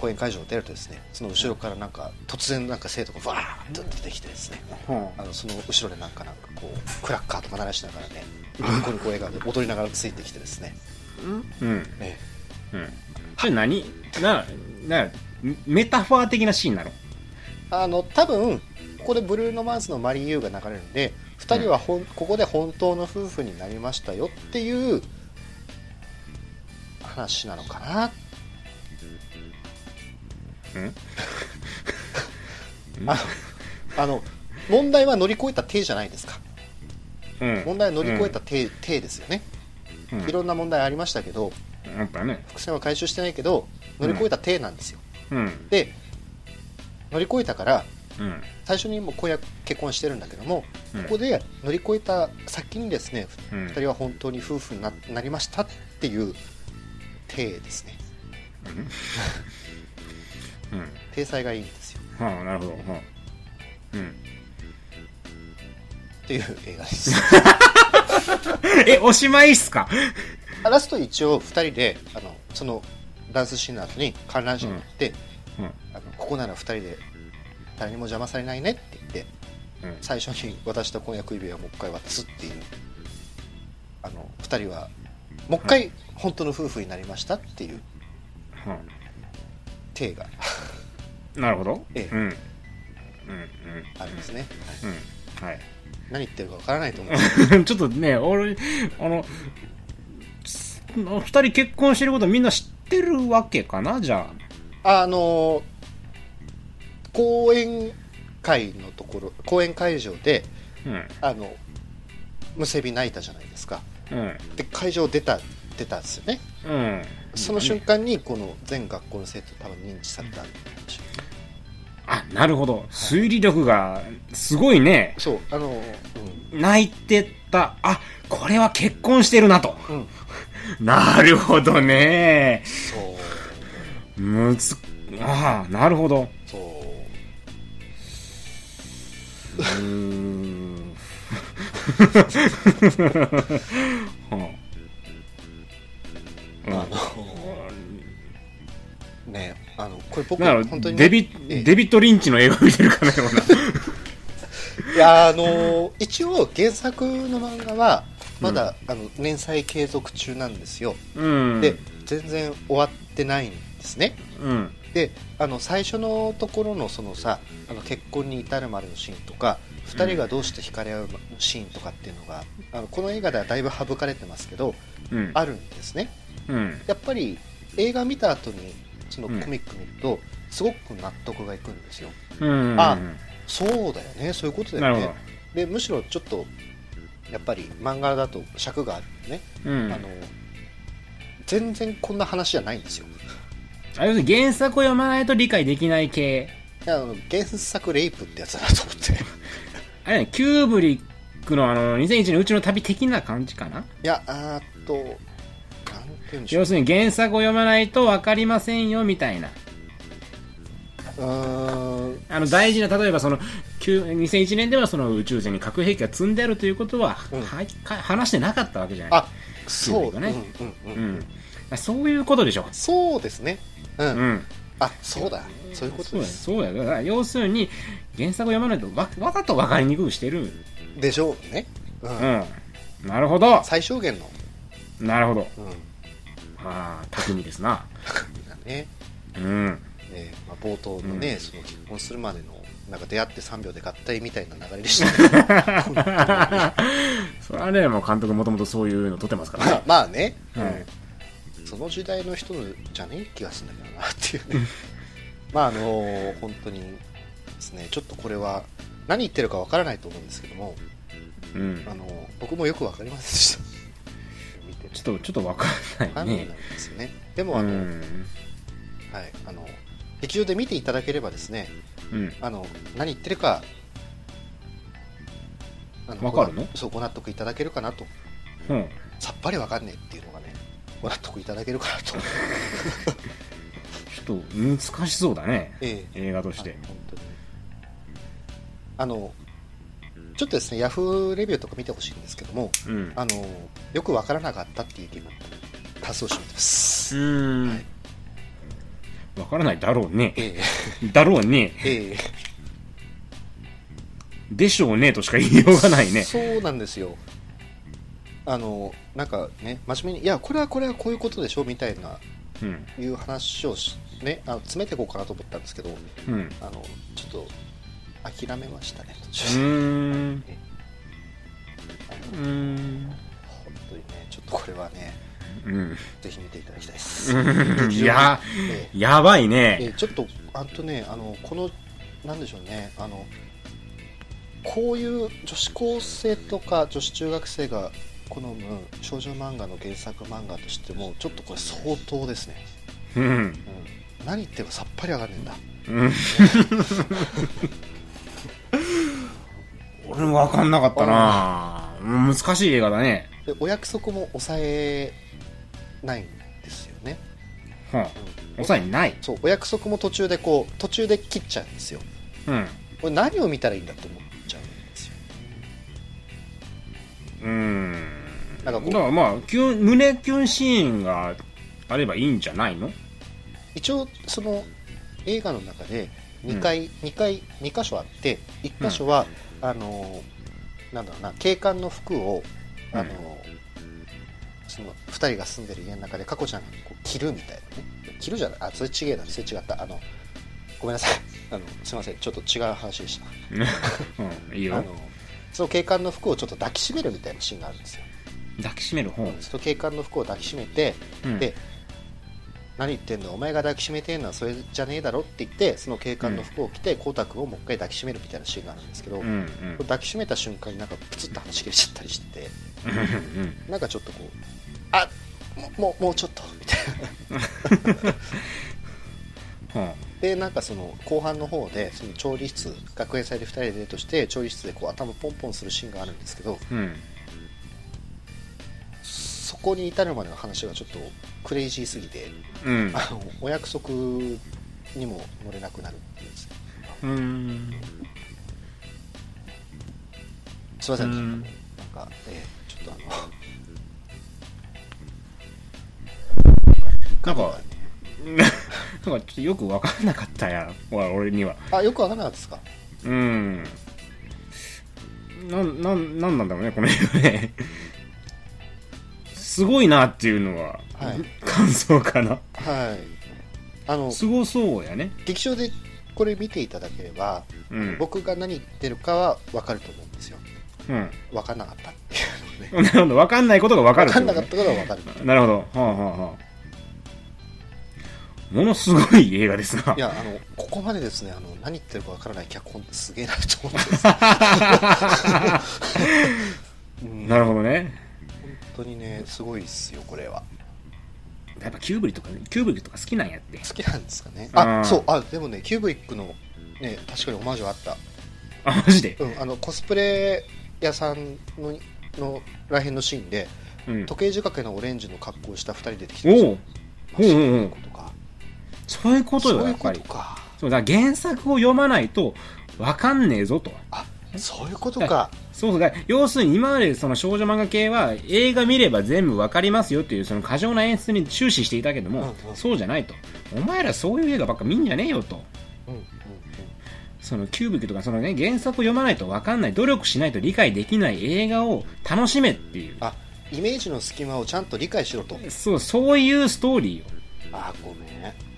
[0.00, 4.60] 講演会場を出るとですねその後ろからなんか突然なんか生徒がバーッと出てきてですね。
[4.88, 5.08] うん。
[5.18, 8.24] あのその後ろでなんかなんかこうクラッカーとか鳴らしながらね
[8.58, 10.74] ニコニコ笑顔で踊りながらついてきてですね、
[11.22, 11.86] うん。
[12.00, 12.18] え
[12.72, 12.92] うん。
[13.38, 13.84] それ何？
[14.20, 14.44] な、
[14.88, 15.08] な、
[15.66, 16.90] メタファー的なシーンなの？
[16.90, 16.92] え
[17.70, 18.58] あの多分
[18.98, 25.02] ここでブルーノ・マーズの「マリー・ユー」が流れるんで2人はほん、ここで本当の夫婦になりましたよっていう
[27.02, 28.12] 話なのかな。
[30.74, 30.94] うん？
[33.08, 33.20] あの
[33.96, 34.22] あの
[34.68, 36.38] 問題は乗り越えた体じゃないですか。
[37.40, 37.62] うん。
[37.64, 39.42] 問題は乗り越えた体,、体ですよね。
[40.12, 41.52] うん、いろんな問題ありましたけど
[41.84, 42.44] やっぱね。
[42.48, 43.66] 伏線は回収してないけど
[43.98, 44.98] 乗り越えた体なんですよ、
[45.30, 45.68] うん。
[45.68, 45.92] で
[47.10, 47.84] 乗り越えたから
[48.18, 48.42] うん。
[48.64, 51.02] 最初にもう婚約結婚してるんだけども、うん。
[51.04, 53.66] ここで乗り越えた先にですね、うん。
[53.68, 55.66] 2人は本当に夫婦にななりましたっ
[56.00, 56.34] ていう
[57.28, 57.96] 体ですね。
[60.72, 60.88] うん。
[61.14, 62.00] 体裁がいいんですよ。
[62.18, 63.00] はあなるほど、はあ、
[63.94, 64.10] うん。
[64.10, 64.12] っ
[66.26, 67.10] ていう映画です。
[68.86, 69.88] えおしまいっすか？
[70.62, 72.82] ラスト一応2人であのその
[73.32, 75.16] ダンスシーンの後に観覧車に行って、うん
[75.94, 76.98] あのここなら2人で
[77.78, 79.26] 誰にも邪魔されないねって言って
[79.82, 79.96] うん。
[80.00, 82.52] 最初に渡した婚約指輪をもう一回渡すっていう
[84.02, 84.88] あの2人は
[85.48, 87.80] もう一回本当の夫婦になりましたっていう
[88.66, 88.78] は
[89.94, 90.26] 体が。
[91.36, 91.84] あ、なるほど。
[91.94, 92.14] ええ。
[92.14, 92.20] うん。
[92.20, 92.34] うんうん。
[93.98, 94.46] ありますね、
[94.82, 94.92] はい
[95.42, 95.48] うん。
[95.48, 95.60] はい。
[96.10, 97.64] 何言ってるかわからないと思う。
[97.64, 98.56] ちょっとね、俺、
[98.98, 99.24] あの、
[100.44, 104.00] す二人結婚してることみんな知ってるわけかな？
[104.00, 104.30] じゃ
[104.82, 105.62] あの
[107.12, 107.92] 講演
[108.42, 110.44] 会のところ講演会場で
[111.20, 111.28] あ。
[111.28, 111.52] あの
[112.56, 113.80] むせび泣いたじゃないですか
[114.10, 114.18] うん。
[114.18, 114.56] うん。
[114.56, 115.40] で会場出た
[115.76, 117.02] 出たんですよねうん。
[117.34, 120.50] その瞬間にこの全学校の生徒多分認知されたんで
[120.88, 121.02] しょ
[122.06, 122.86] あ、なるほど。
[122.90, 124.02] 推理力が
[124.32, 125.14] すごいね。
[125.16, 125.80] そうあの
[126.52, 127.76] 泣いてた。
[127.82, 129.76] あ、これは結婚してるなと。
[129.88, 130.06] うん、うん、
[130.84, 132.64] なるほどね。
[132.64, 132.96] そ
[134.18, 134.76] うむつ、
[135.20, 136.28] ああ、なるほど。
[146.66, 146.86] ああの
[149.32, 153.42] ねあのこれ僕なる本当にね、デビええデビッド・リンチの映画見てるかのような。
[154.94, 158.04] いやあの一応原作の漫画は
[158.40, 161.60] まだ、あの連載継続中なんですようん。
[161.60, 161.76] で
[162.06, 164.70] 全然終わってないんですねうん。
[164.94, 167.38] であの最初のところのそのさ
[167.68, 174.74] あの結婚に至るまでのシーンとか2人がどうして惹かれ合うシーンとかっていうのが、あのこの映画ではだいぶ省かれてますけど
[175.10, 175.30] うん。
[175.34, 176.10] あるんですね
[176.48, 176.80] うん。
[176.86, 177.38] やっぱり
[177.76, 178.74] 映画見た後に
[179.10, 180.20] そのコうんミック見ると、
[180.50, 182.10] すごく納得がいくんですよ
[182.40, 182.76] うん。
[182.78, 182.98] あ
[183.46, 185.14] そうだよねそういうことだよね
[185.54, 186.46] でむしろちょっと
[187.32, 189.70] やっぱり漫画だと尺があるんでね、ど。
[189.70, 189.92] うん。
[189.92, 190.08] あの
[191.46, 193.06] 全然こんな話じゃないんですよ
[193.98, 196.48] あ要するに原作を読まないと理解できない系。
[196.86, 199.12] いや原作レイプってやつだなと思って
[200.04, 203.80] あれね、キューブリックのあの、2001年うちの旅的な感じかな？
[203.80, 205.18] いやあーっと
[206.48, 209.48] 要するに原作を読まないと分かりませんよ、みたいな。
[211.18, 213.38] うーんあの、大事な、例えばその、
[213.80, 219.20] 旧2001年ではその宇宙船に核兵器が積んであるということは、うんは話してなかったわけじゃない。
[219.20, 219.28] あ
[219.66, 221.26] そうねうんうんううんん。
[221.76, 222.66] そういうことでしょ。
[222.72, 223.58] そうですね
[223.98, 224.44] うん、うん。
[224.80, 225.42] あそうだ
[225.74, 226.72] そういうことですそうや。
[226.72, 227.68] だから要するに、
[228.16, 230.50] 原作を読まないとわ、わざと分かりにくくしてる。
[230.98, 231.66] でしょうね、
[232.02, 233.08] うんうん。
[233.08, 233.62] なるほど。
[233.64, 234.28] 最小限の、
[235.00, 235.46] なるほど。
[235.58, 235.64] うん、
[236.66, 237.84] ああ、巧みですな。
[238.48, 238.86] だね
[239.36, 239.78] うん。
[240.12, 242.60] えーまあ、冒頭のね、その結婚するまでの
[242.90, 245.12] なんか出会って3秒で合体みたいな流れでしたね
[247.40, 250.34] それはね、もう監督もともとそういうの撮ってますから まあね。
[250.56, 250.86] まあね、はいうん
[251.70, 252.52] その時代の人
[252.92, 254.66] じゃねえ気がするんだけどなっていうね
[255.52, 256.86] まああのー本当にで
[257.60, 258.64] すねちょっとこれは
[259.06, 260.74] 何言ってるかわからないと思うんですけども、
[261.54, 261.94] うんあ。
[261.94, 265.66] のー僕もよくわかりませんでした見てちょっと、ちょっと分か
[266.04, 266.56] んないねなん。
[266.56, 268.00] ですよねでもあの、うん。
[269.12, 269.66] はいあの
[270.20, 271.68] 劇場で見ていただければですね
[272.12, 272.32] うん。
[272.40, 272.66] あの
[272.96, 273.62] 何言ってるか
[276.08, 276.64] あのわかるの？
[276.64, 278.04] ごそうご納得いただけるかなと
[278.68, 278.88] うん。
[279.18, 280.39] さっぱりわかんねえっていうのがね
[281.02, 285.76] ご納得いただけるかなとちょっと難しそうだね。
[285.80, 286.86] ええ映画としてあ。
[286.86, 287.22] 本当に
[288.98, 289.32] あの
[290.36, 293.12] ちょっとですねヤフーレビューとか見てほしいんですけどもうん。
[293.16, 293.46] あの
[293.92, 295.30] よくわからなかったっていう意見が
[296.02, 297.20] 多数を占めてます、う
[297.66, 297.84] んはい。
[299.40, 300.34] わからないだろうね。
[300.36, 300.60] え
[301.12, 301.72] だろうね。
[301.84, 302.16] ええ
[304.52, 306.22] でしょうねとしか言いようがないえね。
[306.24, 307.16] そうなんですよ
[308.50, 312.18] あのなんかね真面目にいやこれはこれはこういうことでしょみたいな
[312.60, 312.84] うん。
[312.98, 315.90] いう話をしねあの詰めていこうかなと思ったんですけど
[316.28, 316.50] うん。
[316.60, 316.82] あの
[317.14, 317.46] ちょっと
[318.46, 320.44] 諦めましたね途う中で、ーん。
[322.32, 323.12] うーん。
[323.64, 325.14] 本当にねちょっとこれはね
[325.64, 325.96] うん。
[326.20, 329.78] ぜひ見ていただきたいです、うんいや、えやばいええね。
[329.80, 331.70] えちょっとあとねあのこの
[332.24, 333.24] なんでしょうねあの
[334.64, 337.92] こういう女子高生とか女子中学生が
[338.30, 338.56] 好む
[339.02, 342.64] 少女漫画の原作漫画としてもちょっとこれ相当ですね、
[343.16, 343.24] うん。
[343.24, 343.54] うん、
[344.24, 345.54] 何言ってるかさっぱりわかんねえんだ。
[345.88, 346.12] うん。
[350.08, 351.90] 俺もわかんなかったな。
[352.02, 353.28] うん難しい映画だね。
[353.44, 355.12] でお約束も抑え
[356.02, 356.30] ないんで
[356.64, 357.18] ですよね、
[357.92, 358.10] はあ、
[358.56, 359.16] 抑えない？
[359.20, 362.00] そうお約束も途中でこう途中で切っちゃうんですよ。
[362.46, 362.66] うん。
[363.00, 365.14] これ何を見たらいいんだと思っちゃうんですよ
[367.44, 368.19] うん
[368.64, 368.90] なんかこう。
[368.92, 371.34] だからまあキュン胸キュンシーンが
[371.88, 372.90] あればいいんじゃないの？
[373.74, 374.64] 一応その
[375.26, 376.08] 映画の中で
[376.44, 379.26] 2回、二回2箇所あって1箇所は、
[379.60, 380.22] あの
[380.92, 382.42] なんだろうな警官の服を
[382.92, 383.38] あの、
[384.66, 388.18] その2人が住んでる家の中で佳子ちゃんがこう着るみたいなね。
[388.20, 388.58] 着るじゃない？
[388.60, 389.80] あそれ違えなそれ違った。
[389.82, 390.00] あの
[390.80, 391.20] ごめんなさい。
[391.52, 392.16] あのすいません。
[392.16, 393.26] ちょっと違う話でした。
[394.22, 394.56] うん。
[394.56, 394.76] いいよ。
[394.76, 394.96] あの
[395.52, 398.02] その警官の服をちょっと抱きしめるみたいなシーンがあるんですよ、
[398.62, 400.94] 抱きしめる方その警官の服を抱きしめて
[401.24, 401.38] うん。
[401.38, 401.54] で
[402.78, 403.32] 何言ってんの？
[403.34, 409.76] お前が抱きしめてんのはそれじゃねえだろって言ってその警官の服を着て光太君をもう一回抱きしめるみたいなシーンがあるんですけど、うんうん。
[409.78, 412.48] 抱きしめた瞬間になんかプツッと話し切れちゃったりして
[413.68, 414.28] なんかちょっとこう
[414.92, 415.06] あ
[415.60, 418.14] もうもうもうちょっとみたい
[419.74, 419.80] な。
[419.82, 426.94] は でなんかその後半の方でその調理室学園祭で2人でデートして調理室でこう頭ポンポンするシーンがあるんですけどあうん。
[427.19, 427.19] そ
[429.62, 430.98] こに至るまでの話がちょっと
[431.44, 432.30] クレイジーすぎて
[432.64, 432.90] うん。
[432.94, 436.30] あのお約束にも乗れなくなるっていう
[437.02, 437.70] うん。
[440.80, 441.40] すいません、うん。
[441.40, 441.50] なん
[441.94, 443.00] か、えーちょっとあの
[447.26, 447.60] なんか
[449.04, 451.54] なんかちょっとよく分かんなかったやわ俺には。
[451.70, 452.58] あよくわからなかったですか？
[453.04, 453.64] うん。
[455.48, 457.52] なんなんなんなんだろうねこの映画ね
[459.50, 461.44] すごいなっていうのは、はい。
[461.44, 462.38] 感想かな。
[462.54, 463.90] はい。
[463.90, 465.10] あのすごそうやね。
[465.26, 465.72] 劇場で
[466.14, 467.96] これ見ていただければ、うん。
[467.98, 470.38] 僕が何言ってるかは分かると思うんですよ。
[470.88, 471.10] うん。
[471.32, 473.16] 分かんなかったっていうのね なるほど。
[473.16, 475.26] 分かんないことが分かる分かんなかったことは分かる。
[475.26, 475.52] なるほど。
[475.54, 475.94] はあはあ
[476.26, 476.34] は
[478.52, 478.54] あ。
[478.54, 479.94] ものすごい映画ですな。
[479.96, 483.90] いやあのここまでですねあの何言ってるか分からない脚本ってすげえなと思って。
[487.02, 487.92] う んなるほどね。
[487.92, 488.09] 本
[488.76, 490.42] 当にねすごいっすよこれは。
[491.60, 493.58] やっぱキューブリックとかねキューブリとか好きなんやって。
[493.58, 494.50] 好きなんですかね。
[494.52, 494.58] うん。
[494.58, 496.34] あそうあでもねキューブリックの
[496.80, 497.96] ね確かにオマージュあった。
[498.64, 499.16] あマジで？
[499.20, 500.44] うん、あのコスプレ
[500.80, 501.78] 屋さんの
[502.18, 503.48] のらへんのシーンで
[503.86, 504.06] うん。
[504.06, 506.58] 時計仕掛けのオレンジの格好をした2人出てきておお
[507.14, 508.12] ほういうことか
[508.86, 510.00] そういうことそういうこよやっぱり。
[510.00, 510.38] とか。
[510.58, 512.34] そうだ原作を読まないと
[512.78, 513.72] 分かんねえぞと。
[513.90, 514.04] あ
[514.36, 515.30] そういうことか
[515.60, 523.14] そうだ要するに今までその少女漫画系は映画見れば全部わかりますよっていうその過剰な演出に終始していたけども、うんうんそうじゃないと。
[523.54, 525.42] お前らそういう映画ばっか見んじゃねえよと。
[525.86, 526.06] うんうんうん
[527.20, 532.96] そのキューブクとかそのね原作を読まないとわかんない努力しないと理解できない映画を楽しめっていう。
[533.00, 533.12] あ
[533.52, 535.38] イメージの隙間をちゃんと理解しろと。
[535.50, 537.04] そうそういうストーリーよ。
[537.52, 538.49] あごめん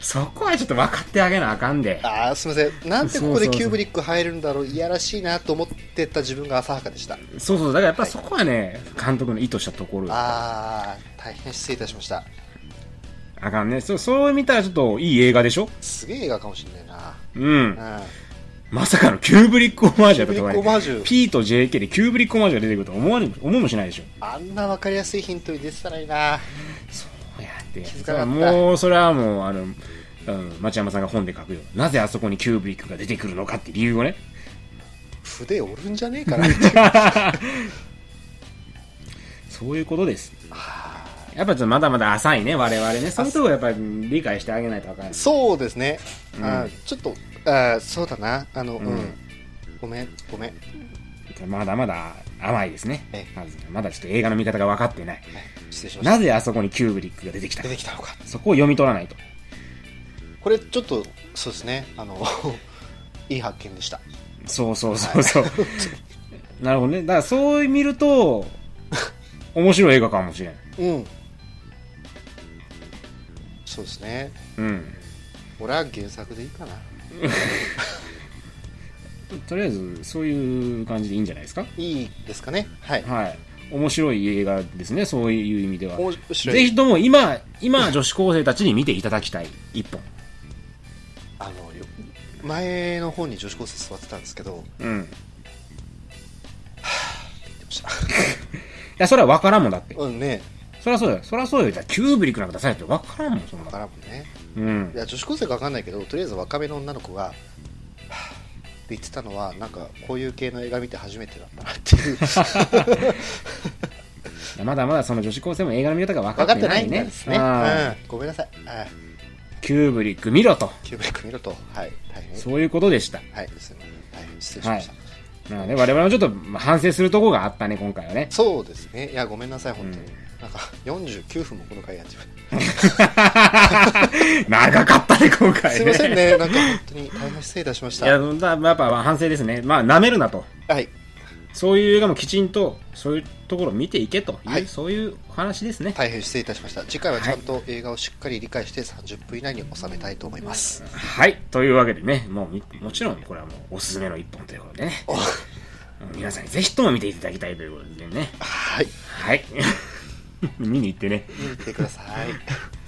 [0.00, 2.00] そこはちょっと分かってあげなあかんで。
[2.02, 2.88] あすみません。
[2.88, 4.66] なんでここでキューブリック入るんだろう？
[4.66, 7.18] いやらしいなと思ってた自分が浅はかでした。
[7.38, 7.72] そうそう。
[7.72, 10.06] だからやっぱそこはね監督の意図したところ。
[10.06, 12.24] よあー大変失礼いたしました。
[13.40, 13.80] あかんね。
[13.80, 15.68] そうそう見たらちょっといい映画でしょ？
[15.80, 17.14] すげえ映画かもしれないな。
[17.36, 17.44] うん。
[17.44, 18.00] うん。
[18.70, 21.02] まさかのキューブリックオマージュだったとはキューブリックオマージュ。
[21.02, 24.04] P と JK でキューブリックオマージュが出てくると思われ思いもしないでしょ？
[24.20, 26.38] あんな分かりやすいヒントに出てたらいいな。
[26.88, 27.09] そうや
[27.70, 28.24] って。
[28.24, 29.74] もうそれはもうあの、うん、
[30.60, 31.88] 町山さんが本で書くよな。
[31.88, 34.14] ぜあそこにキューブリックが出てくるのかって理由をね。
[35.22, 36.46] 筆折るんじゃねえかな。
[39.48, 40.32] そういうことです。
[41.36, 43.10] やっぱちょっとまだまだ浅いね我々ね。
[43.10, 43.76] そういうとこやっぱり
[44.08, 45.98] 理解してあげないとあかんないそうですね、
[46.38, 46.44] うん。
[46.44, 47.14] あちょっと
[47.44, 48.46] あそうだな。
[48.52, 48.86] あの、うん。
[48.86, 49.14] うん。
[49.80, 50.52] ごめんごめん、
[51.46, 53.06] まだまだ甘いですね。
[53.12, 55.22] えまずまだちょっと映画の見方が分かってない。
[55.22, 55.59] 失礼しました
[56.02, 58.14] なぜあそこにキューブリックが出てきた出てきたのか。
[58.24, 59.14] そこを読み取らないと。
[60.40, 61.04] これちょっと
[61.34, 61.86] そうですね。
[61.96, 62.22] あの
[63.28, 64.00] いい発見でした。
[64.46, 65.44] そうそうそうそう。
[66.62, 67.02] なるほどね。
[67.02, 68.46] だからそう見ると
[69.54, 70.54] 面白い映画かもしれん。
[70.78, 71.06] うん。
[73.64, 74.32] そうですね。
[74.56, 74.94] うん。
[75.60, 76.72] 俺は原作でいいかな。
[79.48, 81.64] とりあえずそういう感じでいいんじゃないですか？
[81.76, 82.66] いいですかね。
[82.80, 83.02] はい。
[83.04, 83.38] はい
[83.70, 85.96] 面白い映画ですねそういう意味では。
[85.96, 90.00] ぜひとも今今女子高生たちに見ていただきたい一本。
[91.38, 91.84] あのよ
[92.42, 94.86] 前の方に女子高生座ってたんですけどうん。
[94.86, 95.06] い言っ
[97.58, 97.88] てました。
[98.98, 99.94] やそれは分からんもんだって。
[99.94, 100.42] うんね
[100.80, 101.22] そりゃそうだよ。
[101.22, 101.72] そりゃそうよ。
[101.88, 103.66] キューブリックなんか出されて分からんもんそんな。
[103.66, 104.24] わからんもんね。
[104.56, 104.92] うん。
[104.94, 107.34] いや女子高生か分かんないけどとりあえず若めの女の子が
[108.90, 112.18] 言ってたのはなんかこういう系の映画見て初めてだったなっていう。
[114.64, 118.48] まだまだその女子高生も映画の見方が分かっててないねんですね、あうん、ごめんなさい。
[118.66, 118.86] あ
[119.62, 120.70] キューブリック見ろと。
[120.82, 121.56] キューブリック見ると。
[121.74, 121.92] はい。
[122.34, 123.20] そういうことでした。
[123.32, 123.48] はい。
[123.48, 123.78] すいません。
[123.78, 124.90] 大変失礼しまし
[125.48, 128.26] た、なので我々もちょっとまあ反省するところがあったね今回はね。
[128.30, 129.10] そうですね。
[129.10, 132.16] いやごめんなさい本当に、うんなんか49分もこの回やって
[134.48, 135.76] 長かったね今回ね。
[135.76, 136.36] すいませんね。
[136.36, 138.06] なんか本当に大変失礼いたしました。
[138.06, 139.60] いやだやっぱ反省ですね。
[139.62, 140.44] まあ舐めるなと。
[140.66, 140.88] はい。
[141.52, 144.66] そういう映画もきちんとそういうところを見ていけという、はい。
[144.66, 145.92] そういうお話ですね。
[145.96, 146.82] 大変失礼いたしました。
[146.84, 150.82] 次回はちゃんと映画をしっかり理解して30分以内に収めたいと思います。
[150.94, 151.40] はい。
[151.50, 155.04] というわけでねもうみもちろんこれはもうおすすめの一本ということでね。
[155.06, 155.16] お。
[156.16, 158.30] 皆さんにぜひとも見ていただきたいということでね。
[158.40, 158.86] はい。
[159.06, 159.44] はい
[160.58, 161.26] 見に行ってね。
[161.38, 162.79] 見に来てください。